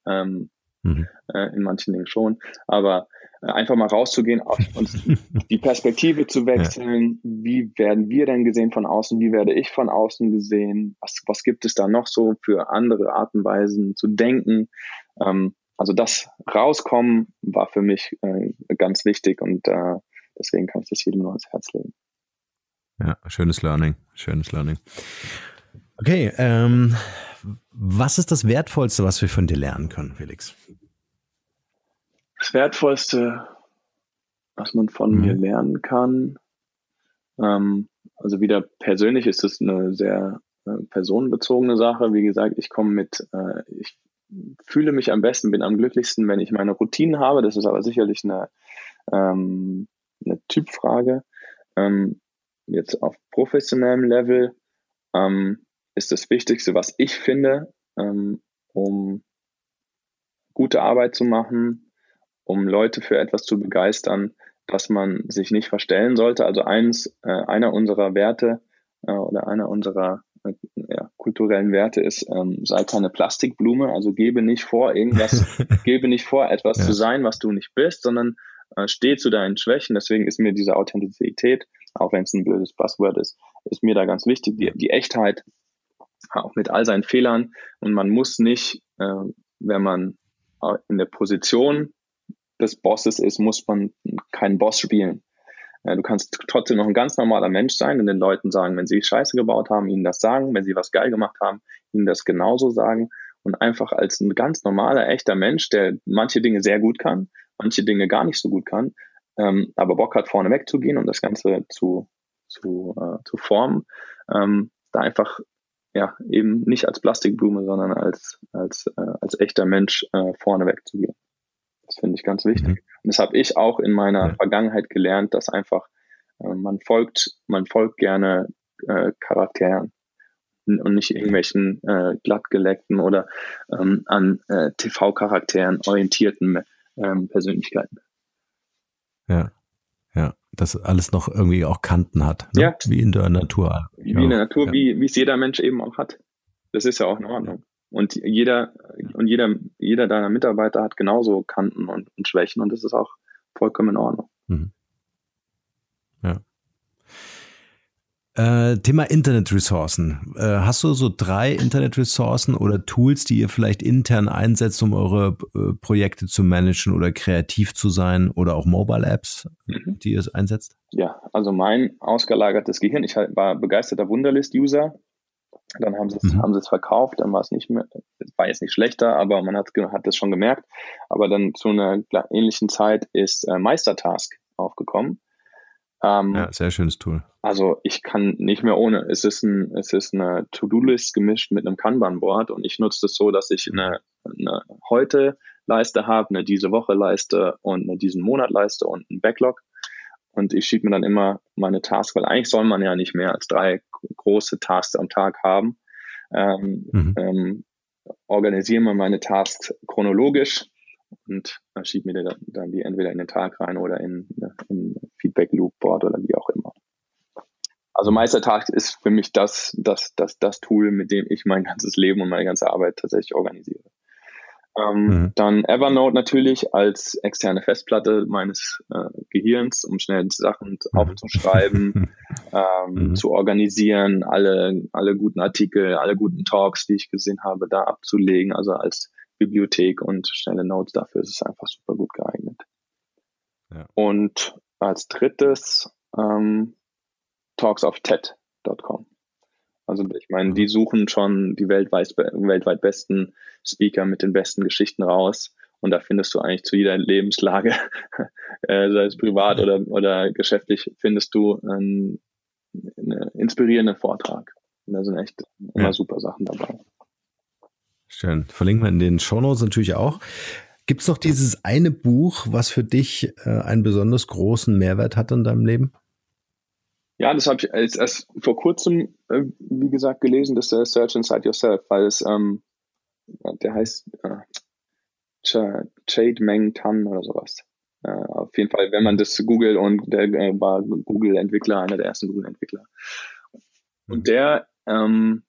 [0.07, 0.51] ähm,
[0.83, 1.09] mhm.
[1.33, 3.09] äh, in manchen Dingen schon, aber
[3.43, 4.43] äh, einfach mal rauszugehen
[4.75, 4.91] und
[5.51, 7.21] die Perspektive zu wechseln.
[7.23, 7.31] Ja.
[7.43, 9.18] Wie werden wir denn gesehen von außen?
[9.18, 10.97] Wie werde ich von außen gesehen?
[11.01, 14.68] Was, was gibt es da noch so für andere Arten und Weisen zu denken?
[15.25, 19.95] Ähm, also das Rauskommen war für mich äh, ganz wichtig und äh,
[20.39, 21.95] deswegen kann ich das jedem nur ans Herz legen.
[22.99, 24.78] Ja, schönes Learning, schönes Learning.
[25.97, 26.97] Okay, ähm,
[27.70, 30.55] was ist das Wertvollste, was wir von dir lernen können, Felix?
[32.39, 33.49] Das Wertvollste,
[34.57, 35.20] was man von mhm.
[35.22, 36.39] mir lernen kann,
[37.43, 42.12] ähm, also wieder persönlich ist es eine sehr äh, personenbezogene Sache.
[42.12, 43.97] Wie gesagt, ich komme mit, äh, ich
[44.66, 47.43] fühle mich am besten, bin am glücklichsten, wenn ich meine Routinen habe.
[47.43, 48.49] Das ist aber sicherlich eine,
[49.12, 49.89] ähm,
[50.24, 51.22] eine Typfrage.
[51.76, 52.20] Ähm,
[52.66, 54.55] jetzt auf professionellem Level.
[55.14, 55.64] Ähm,
[55.95, 58.41] ist das Wichtigste, was ich finde, ähm,
[58.72, 59.22] um
[60.55, 61.93] gute Arbeit zu machen,
[62.45, 64.35] um Leute für etwas zu begeistern,
[64.66, 66.47] dass man sich nicht verstellen sollte.
[66.47, 68.62] Also eins, äh, einer unserer Werte
[69.03, 74.43] äh, oder einer unserer äh, ja, kulturellen Werte ist, ähm, sei keine Plastikblume, also gebe
[74.43, 75.45] nicht vor, irgendwas,
[75.85, 76.85] gebe nicht vor, etwas ja.
[76.85, 78.37] zu sein, was du nicht bist, sondern
[78.77, 79.95] äh, steh zu deinen Schwächen.
[79.95, 84.07] Deswegen ist mir diese Authentizität, auch wenn es ein blödes Buzzword ist, ist mir da
[84.07, 85.45] ganz wichtig, die, die Echtheit,
[86.31, 87.53] auch mit all seinen Fehlern.
[87.81, 89.25] Und man muss nicht, äh,
[89.61, 90.16] wenn man
[90.89, 91.95] in der Position
[92.61, 93.93] des Bosses ist, muss man
[94.31, 95.23] keinen Boss spielen.
[95.83, 99.03] Du kannst trotzdem noch ein ganz normaler Mensch sein und den Leuten sagen, wenn sie
[99.03, 101.62] Scheiße gebaut haben, ihnen das sagen, wenn sie was geil gemacht haben,
[101.93, 103.09] ihnen das genauso sagen
[103.43, 107.83] und einfach als ein ganz normaler, echter Mensch, der manche Dinge sehr gut kann, manche
[107.85, 108.93] Dinge gar nicht so gut kann,
[109.39, 112.09] ähm, aber Bock hat, vorne wegzugehen und das Ganze zu,
[112.49, 113.87] zu, äh, zu formen,
[114.33, 115.41] ähm, da einfach
[115.95, 121.14] ja eben nicht als Plastikblume, sondern als, als, äh, als echter Mensch äh, vorne wegzugehen.
[121.91, 122.68] Das finde ich ganz wichtig.
[122.68, 122.78] Mhm.
[123.03, 124.34] Und das habe ich auch in meiner ja.
[124.34, 125.88] Vergangenheit gelernt, dass einfach
[126.38, 128.47] äh, man folgt, man folgt gerne
[128.86, 129.93] äh, Charakteren
[130.66, 133.26] und nicht irgendwelchen äh, glattgeleckten oder
[133.72, 136.62] ähm, an äh, TV-Charakteren orientierten
[136.97, 137.99] ähm, Persönlichkeiten.
[139.26, 139.51] Ja,
[140.14, 142.49] ja, dass alles noch irgendwie auch Kanten hat.
[142.55, 142.62] Ne?
[142.62, 142.76] Ja.
[142.86, 143.88] Wie in der Natur.
[143.97, 144.72] Wie, in der Natur, ja.
[144.72, 146.20] wie es jeder Mensch eben auch hat.
[146.72, 147.64] Das ist ja auch in Ordnung.
[147.91, 148.72] Und jeder,
[149.14, 153.16] und jeder, jeder deiner Mitarbeiter hat genauso Kanten und, und Schwächen und das ist auch
[153.57, 154.28] vollkommen in Ordnung.
[154.47, 154.72] Mhm.
[156.22, 156.41] Ja.
[158.36, 160.34] Äh, Thema Internetressourcen.
[160.36, 165.36] Äh, hast du so drei Internetressourcen oder Tools, die ihr vielleicht intern einsetzt, um eure
[165.55, 169.99] äh, Projekte zu managen oder kreativ zu sein oder auch Mobile Apps, mhm.
[169.99, 170.76] die ihr einsetzt?
[170.93, 173.03] Ja, also mein ausgelagertes Gehirn.
[173.03, 174.95] Ich war begeisterter Wunderlist-User
[175.79, 176.43] dann haben sie es, mhm.
[176.43, 177.87] haben sie es verkauft, dann war es nicht mehr,
[178.37, 180.64] war jetzt nicht schlechter, aber man hat, hat das schon gemerkt.
[181.09, 185.21] Aber dann zu einer ähnlichen Zeit ist äh, Meistertask aufgekommen.
[186.03, 187.23] Ähm, ja, sehr schönes Tool.
[187.43, 189.07] Also ich kann nicht mehr ohne.
[189.11, 193.14] Es ist ein, es ist eine To-Do-List gemischt mit einem Kanban-Board und ich nutze das
[193.14, 198.23] so, dass ich eine, eine heute Leiste habe, eine diese Woche Leiste und eine diesen
[198.23, 199.62] Monat Leiste und ein Backlog
[200.33, 203.33] und ich schiebe mir dann immer meine Tasks, weil eigentlich soll man ja nicht mehr
[203.35, 203.83] als drei
[204.16, 205.78] große Tasks am Tag haben.
[206.33, 207.14] Ähm, mhm.
[207.18, 207.64] ähm,
[208.26, 210.66] organisiere mir meine Tasks chronologisch
[211.26, 214.28] und schiebe mir dann, dann die entweder in den Tag rein oder in,
[214.68, 216.72] in Feedback Loop Board oder wie auch immer.
[217.93, 221.97] Also Meistertag ist für mich das, das, das, das Tool, mit dem ich mein ganzes
[221.97, 223.89] Leben und meine ganze Arbeit tatsächlich organisiere.
[224.79, 225.33] Ähm, mhm.
[225.35, 230.99] Dann Evernote natürlich als externe Festplatte meines äh, Gehirns, um schnell Sachen mhm.
[230.99, 232.11] aufzuschreiben,
[232.53, 233.16] ähm, mhm.
[233.16, 238.53] zu organisieren, alle, alle guten Artikel, alle guten Talks, die ich gesehen habe, da abzulegen,
[238.53, 242.62] also als Bibliothek und schnelle Notes, dafür ist es einfach super gut geeignet.
[243.73, 243.87] Ja.
[243.95, 246.75] Und als drittes ähm,
[247.57, 249.07] Talks of TED.com.
[249.87, 250.68] Also ich meine, die mhm.
[250.68, 255.54] suchen schon die weltweit, weltweit besten Speaker mit den besten Geschichten raus.
[255.80, 257.74] Und da findest du eigentlich zu jeder Lebenslage,
[258.62, 262.20] äh, sei es privat oder, oder geschäftlich, findest du einen,
[262.96, 264.52] einen inspirierenden Vortrag.
[264.86, 265.42] Und da sind echt
[265.74, 265.92] immer ja.
[265.92, 266.78] super Sachen dabei.
[268.08, 268.44] Schön.
[268.46, 270.20] Verlinken wir in den Shownotes natürlich auch.
[270.86, 275.30] Gibt es noch dieses eine Buch, was für dich äh, einen besonders großen Mehrwert hat
[275.30, 275.92] in deinem Leben?
[277.16, 281.14] Ja, das habe ich erst, erst vor kurzem, äh, wie gesagt, gelesen, das ist Search
[281.14, 282.62] Inside Yourself, weil es, ähm,
[283.62, 287.59] der heißt äh, Chade Meng Tan oder sowas.
[288.03, 292.07] Äh, auf jeden Fall, wenn man das Google und der äh, war Google-Entwickler, einer der
[292.07, 292.85] ersten Google-Entwickler.
[294.09, 295.45] Und der, ähm,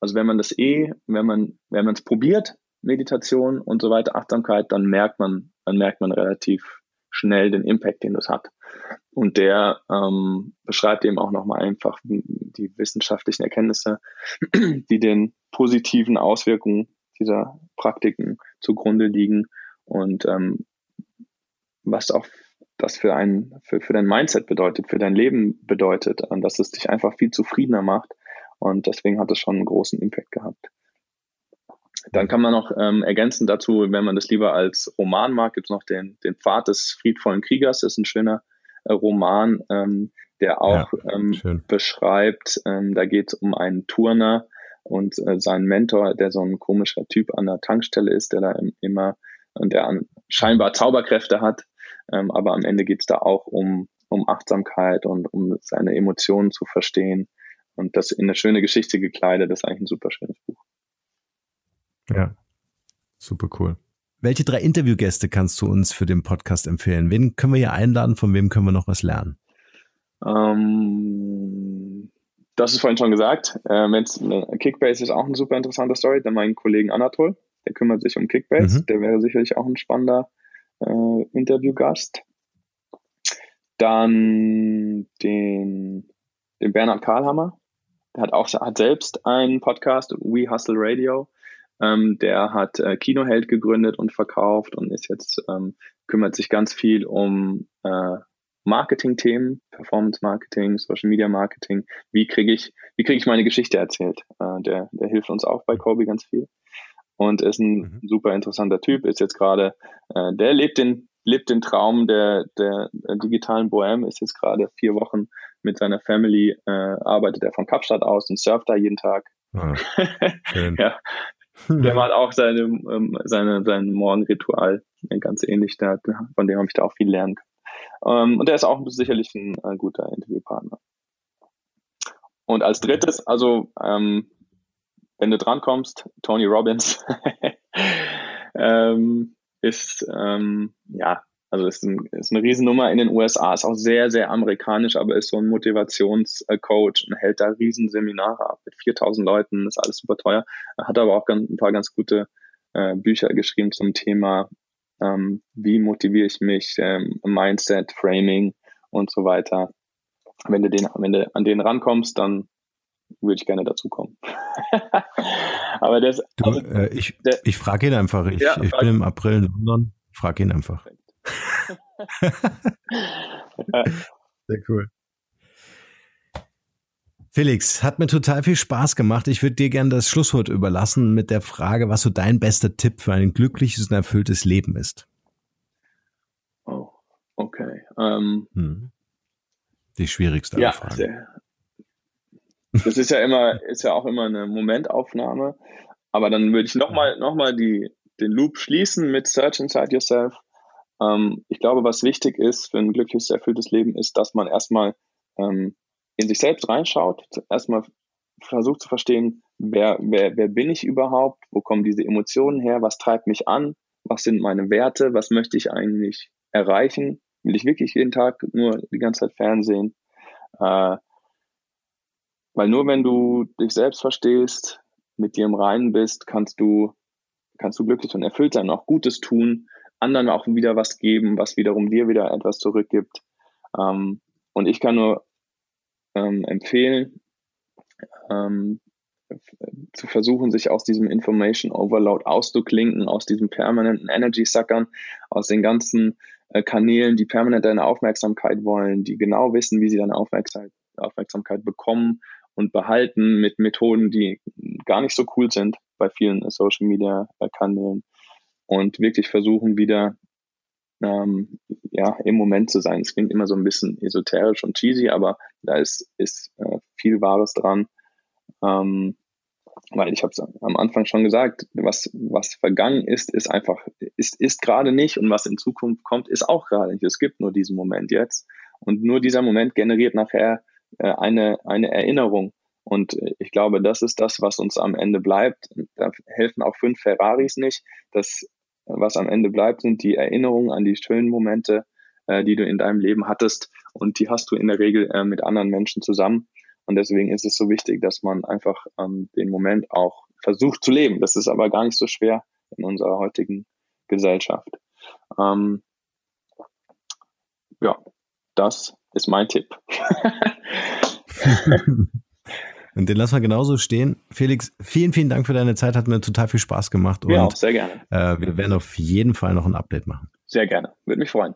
[0.00, 4.16] also wenn man das eh, wenn man, wenn man es probiert, Meditation und so weiter,
[4.16, 6.80] Achtsamkeit, dann merkt man, dann merkt man relativ
[7.10, 8.48] schnell den Impact, den das hat.
[9.10, 13.98] Und der ähm, beschreibt eben auch nochmal einfach die wissenschaftlichen Erkenntnisse,
[14.54, 16.88] die den positiven Auswirkungen
[17.20, 19.46] dieser Praktiken zugrunde liegen
[19.84, 20.64] und ähm,
[21.84, 22.26] was auch
[22.78, 26.70] das für ein für, für dein Mindset bedeutet, für dein Leben bedeutet, und dass es
[26.70, 28.12] dich einfach viel zufriedener macht.
[28.58, 30.70] Und deswegen hat es schon einen großen Impact gehabt.
[32.12, 35.66] Dann kann man noch ähm, ergänzen dazu, wenn man das lieber als Roman mag, gibt
[35.66, 37.80] es noch den, den Pfad des friedvollen Kriegers.
[37.80, 38.42] Das ist ein schöner
[38.84, 44.46] äh, Roman, ähm, der auch ja, ähm, beschreibt, ähm, da geht es um einen Turner
[44.82, 48.54] und äh, seinen Mentor, der so ein komischer Typ an der Tankstelle ist, der da
[48.80, 49.16] immer
[49.54, 51.62] und der an, scheinbar Zauberkräfte hat.
[52.12, 56.50] Ähm, aber am Ende geht es da auch um, um Achtsamkeit und um seine Emotionen
[56.50, 57.28] zu verstehen.
[57.74, 60.62] Und das in eine schöne Geschichte gekleidet, das ist eigentlich ein super schönes Buch.
[62.10, 62.34] Ja,
[63.18, 63.76] super cool.
[64.20, 67.10] welche drei Interviewgäste kannst du uns für den Podcast empfehlen?
[67.10, 68.16] Wen können wir hier einladen?
[68.16, 69.38] Von wem können wir noch was lernen?
[70.24, 72.10] Ähm,
[72.56, 73.58] das ist vorhin schon gesagt.
[73.68, 73.88] Äh,
[74.58, 76.20] Kickbase ist auch eine super interessante Story.
[76.22, 77.36] Dann meinen Kollegen Anatol,
[77.66, 78.80] der kümmert sich um Kickbase.
[78.80, 78.86] Mhm.
[78.86, 80.28] Der wäre sicherlich auch ein spannender
[80.80, 82.22] äh, Interviewgast.
[83.78, 86.10] Dann den,
[86.60, 87.58] den Bernhard Karlhammer.
[88.14, 91.28] Der hat auch hat selbst einen Podcast, We Hustle Radio.
[91.80, 96.74] Ähm, der hat äh, Kinoheld gegründet und verkauft und ist jetzt ähm, kümmert sich ganz
[96.74, 98.18] viel um äh,
[98.70, 101.84] Marketing-Themen, Performance-Marketing, Social-Media-Marketing.
[102.12, 104.20] Wie kriege ich, wie kriege ich meine Geschichte erzählt?
[104.38, 106.48] Äh, der, der hilft uns auch bei Kobe ganz viel
[107.16, 108.00] und ist ein mhm.
[108.08, 109.04] super interessanter Typ.
[109.04, 109.74] Ist jetzt gerade,
[110.14, 114.70] äh, der lebt den lebt den Traum der, der, der digitalen Bohème, ist jetzt gerade
[114.78, 115.28] vier Wochen
[115.62, 119.26] mit seiner Family, äh, arbeitet er von Kapstadt aus und surft da jeden Tag.
[119.52, 119.74] Ah,
[120.78, 120.98] ja.
[121.68, 124.82] Der macht auch seine, ähm, seine, sein Morgenritual
[125.20, 125.98] ganz ähnlich, da,
[126.34, 127.50] von dem habe ich da auch viel lernen können.
[128.06, 130.78] Ähm, und der ist auch sicherlich ein, ein guter Interviewpartner.
[132.46, 134.30] Und als drittes, also ähm,
[135.18, 137.04] wenn du drankommst, Tony Robbins
[138.54, 143.74] ähm, ist ähm, ja also ist, ein, ist eine Riesennummer in den USA, ist auch
[143.74, 149.26] sehr, sehr amerikanisch, aber ist so ein Motivationscoach und hält da Riesenseminare ab mit 4000
[149.26, 150.44] Leuten, ist alles super teuer.
[150.76, 152.28] Er hat aber auch ganz, ein paar ganz gute
[152.72, 154.48] äh, Bücher geschrieben zum Thema
[155.00, 158.54] ähm, wie motiviere ich mich, ähm, Mindset, Framing
[158.90, 159.70] und so weiter.
[160.48, 162.48] Wenn du, den, wenn du an den rankommst, dann
[163.20, 164.16] würde ich gerne dazukommen.
[165.80, 168.26] Aber das, du, also, äh, ich, ich frage ihn einfach.
[168.26, 169.92] Ich, ja, ich bin im April in London.
[170.12, 170.86] Frage ihn einfach.
[174.46, 174.88] Sehr cool.
[177.32, 179.28] Felix, hat mir total viel Spaß gemacht.
[179.28, 183.00] Ich würde dir gerne das Schlusswort überlassen mit der Frage, was so dein bester Tipp
[183.00, 185.06] für ein glückliches und erfülltes Leben ist.
[186.64, 186.88] Oh,
[187.36, 187.82] okay.
[187.94, 188.92] Um, ähm, hm.
[189.98, 190.94] Die schwierigste ja, Frage.
[190.94, 191.28] Sehr,
[192.72, 195.56] das ist ja immer, ist ja auch immer eine Momentaufnahme.
[196.12, 197.90] Aber dann würde ich nochmal noch mal die,
[198.20, 200.34] den Loop schließen mit Search Inside Yourself.
[201.00, 204.94] Ähm, ich glaube, was wichtig ist für ein glückliches, erfülltes Leben, ist, dass man erstmal
[205.38, 205.76] ähm,
[206.20, 207.82] in sich selbst reinschaut, erstmal
[208.42, 212.98] versucht zu verstehen, wer, wer, wer bin ich überhaupt, wo kommen diese Emotionen her, was
[212.98, 213.74] treibt mich an,
[214.04, 218.82] was sind meine Werte, was möchte ich eigentlich erreichen, will ich wirklich jeden Tag nur
[218.92, 219.94] die ganze Zeit Fernsehen,
[220.58, 220.96] äh,
[222.54, 224.80] weil nur wenn du dich selbst verstehst,
[225.16, 226.94] mit dir im Reinen bist, kannst du,
[227.58, 229.68] kannst du glücklich und erfüllt sein, auch Gutes tun,
[229.98, 233.22] anderen auch wieder was geben, was wiederum dir wieder etwas zurückgibt.
[233.78, 234.20] Ähm,
[234.54, 235.24] und ich kann nur
[236.14, 237.20] ähm, empfehlen,
[238.30, 238.80] ähm,
[239.92, 244.88] zu versuchen, sich aus diesem Information Overload auszuklinken, aus diesem permanenten Energy Suckern,
[245.28, 246.18] aus den ganzen
[246.48, 251.64] äh, Kanälen, die permanent deine Aufmerksamkeit wollen, die genau wissen, wie sie deine Aufmerksamkeit, Aufmerksamkeit
[251.64, 252.20] bekommen
[252.54, 254.40] und behalten mit Methoden, die
[254.84, 258.02] gar nicht so cool sind bei vielen Social Media äh, Kanälen.
[258.66, 260.16] Und wirklich versuchen wieder
[261.02, 261.58] ähm,
[261.90, 263.00] ja, im Moment zu sein.
[263.00, 267.20] Es klingt immer so ein bisschen esoterisch und cheesy, aber da ist, ist äh, viel
[267.20, 267.86] Wahres dran.
[268.62, 269.16] Ähm,
[269.92, 273.78] weil ich habe es am Anfang schon gesagt, was, was vergangen ist, ist einfach,
[274.16, 277.02] ist, ist gerade nicht und was in Zukunft kommt, ist auch gerade nicht.
[277.02, 278.46] Es gibt nur diesen Moment jetzt.
[278.80, 280.62] Und nur dieser Moment generiert nachher
[280.98, 282.52] äh, eine, eine Erinnerung.
[282.84, 285.68] Und äh, ich glaube, das ist das, was uns am Ende bleibt.
[285.96, 287.82] Da helfen auch fünf Ferraris nicht.
[288.12, 288.46] Das
[288.94, 291.84] was am Ende bleibt, sind die Erinnerungen an die schönen Momente,
[292.26, 293.70] äh, die du in deinem Leben hattest.
[293.92, 296.48] Und die hast du in der Regel äh, mit anderen Menschen zusammen.
[296.86, 300.90] Und deswegen ist es so wichtig, dass man einfach ähm, den Moment auch versucht zu
[300.90, 301.20] leben.
[301.20, 302.42] Das ist aber gar nicht so schwer
[302.76, 303.66] in unserer heutigen
[304.08, 304.68] Gesellschaft.
[305.38, 305.82] Ähm,
[307.80, 307.98] ja,
[308.54, 309.68] das ist mein Tipp.
[312.94, 314.22] Und den lassen wir genauso stehen.
[314.30, 315.96] Felix, vielen, vielen Dank für deine Zeit.
[315.96, 317.24] Hat mir total viel Spaß gemacht.
[317.28, 317.92] Ja, auch sehr gerne.
[318.10, 320.28] Äh, wir werden auf jeden Fall noch ein Update machen.
[320.46, 320.92] Sehr gerne.
[321.06, 321.54] Würde mich freuen.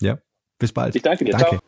[0.00, 0.18] Ja.
[0.58, 0.94] Bis bald.
[0.96, 1.32] Ich danke dir.
[1.32, 1.48] Danke.
[1.48, 1.60] Ciao.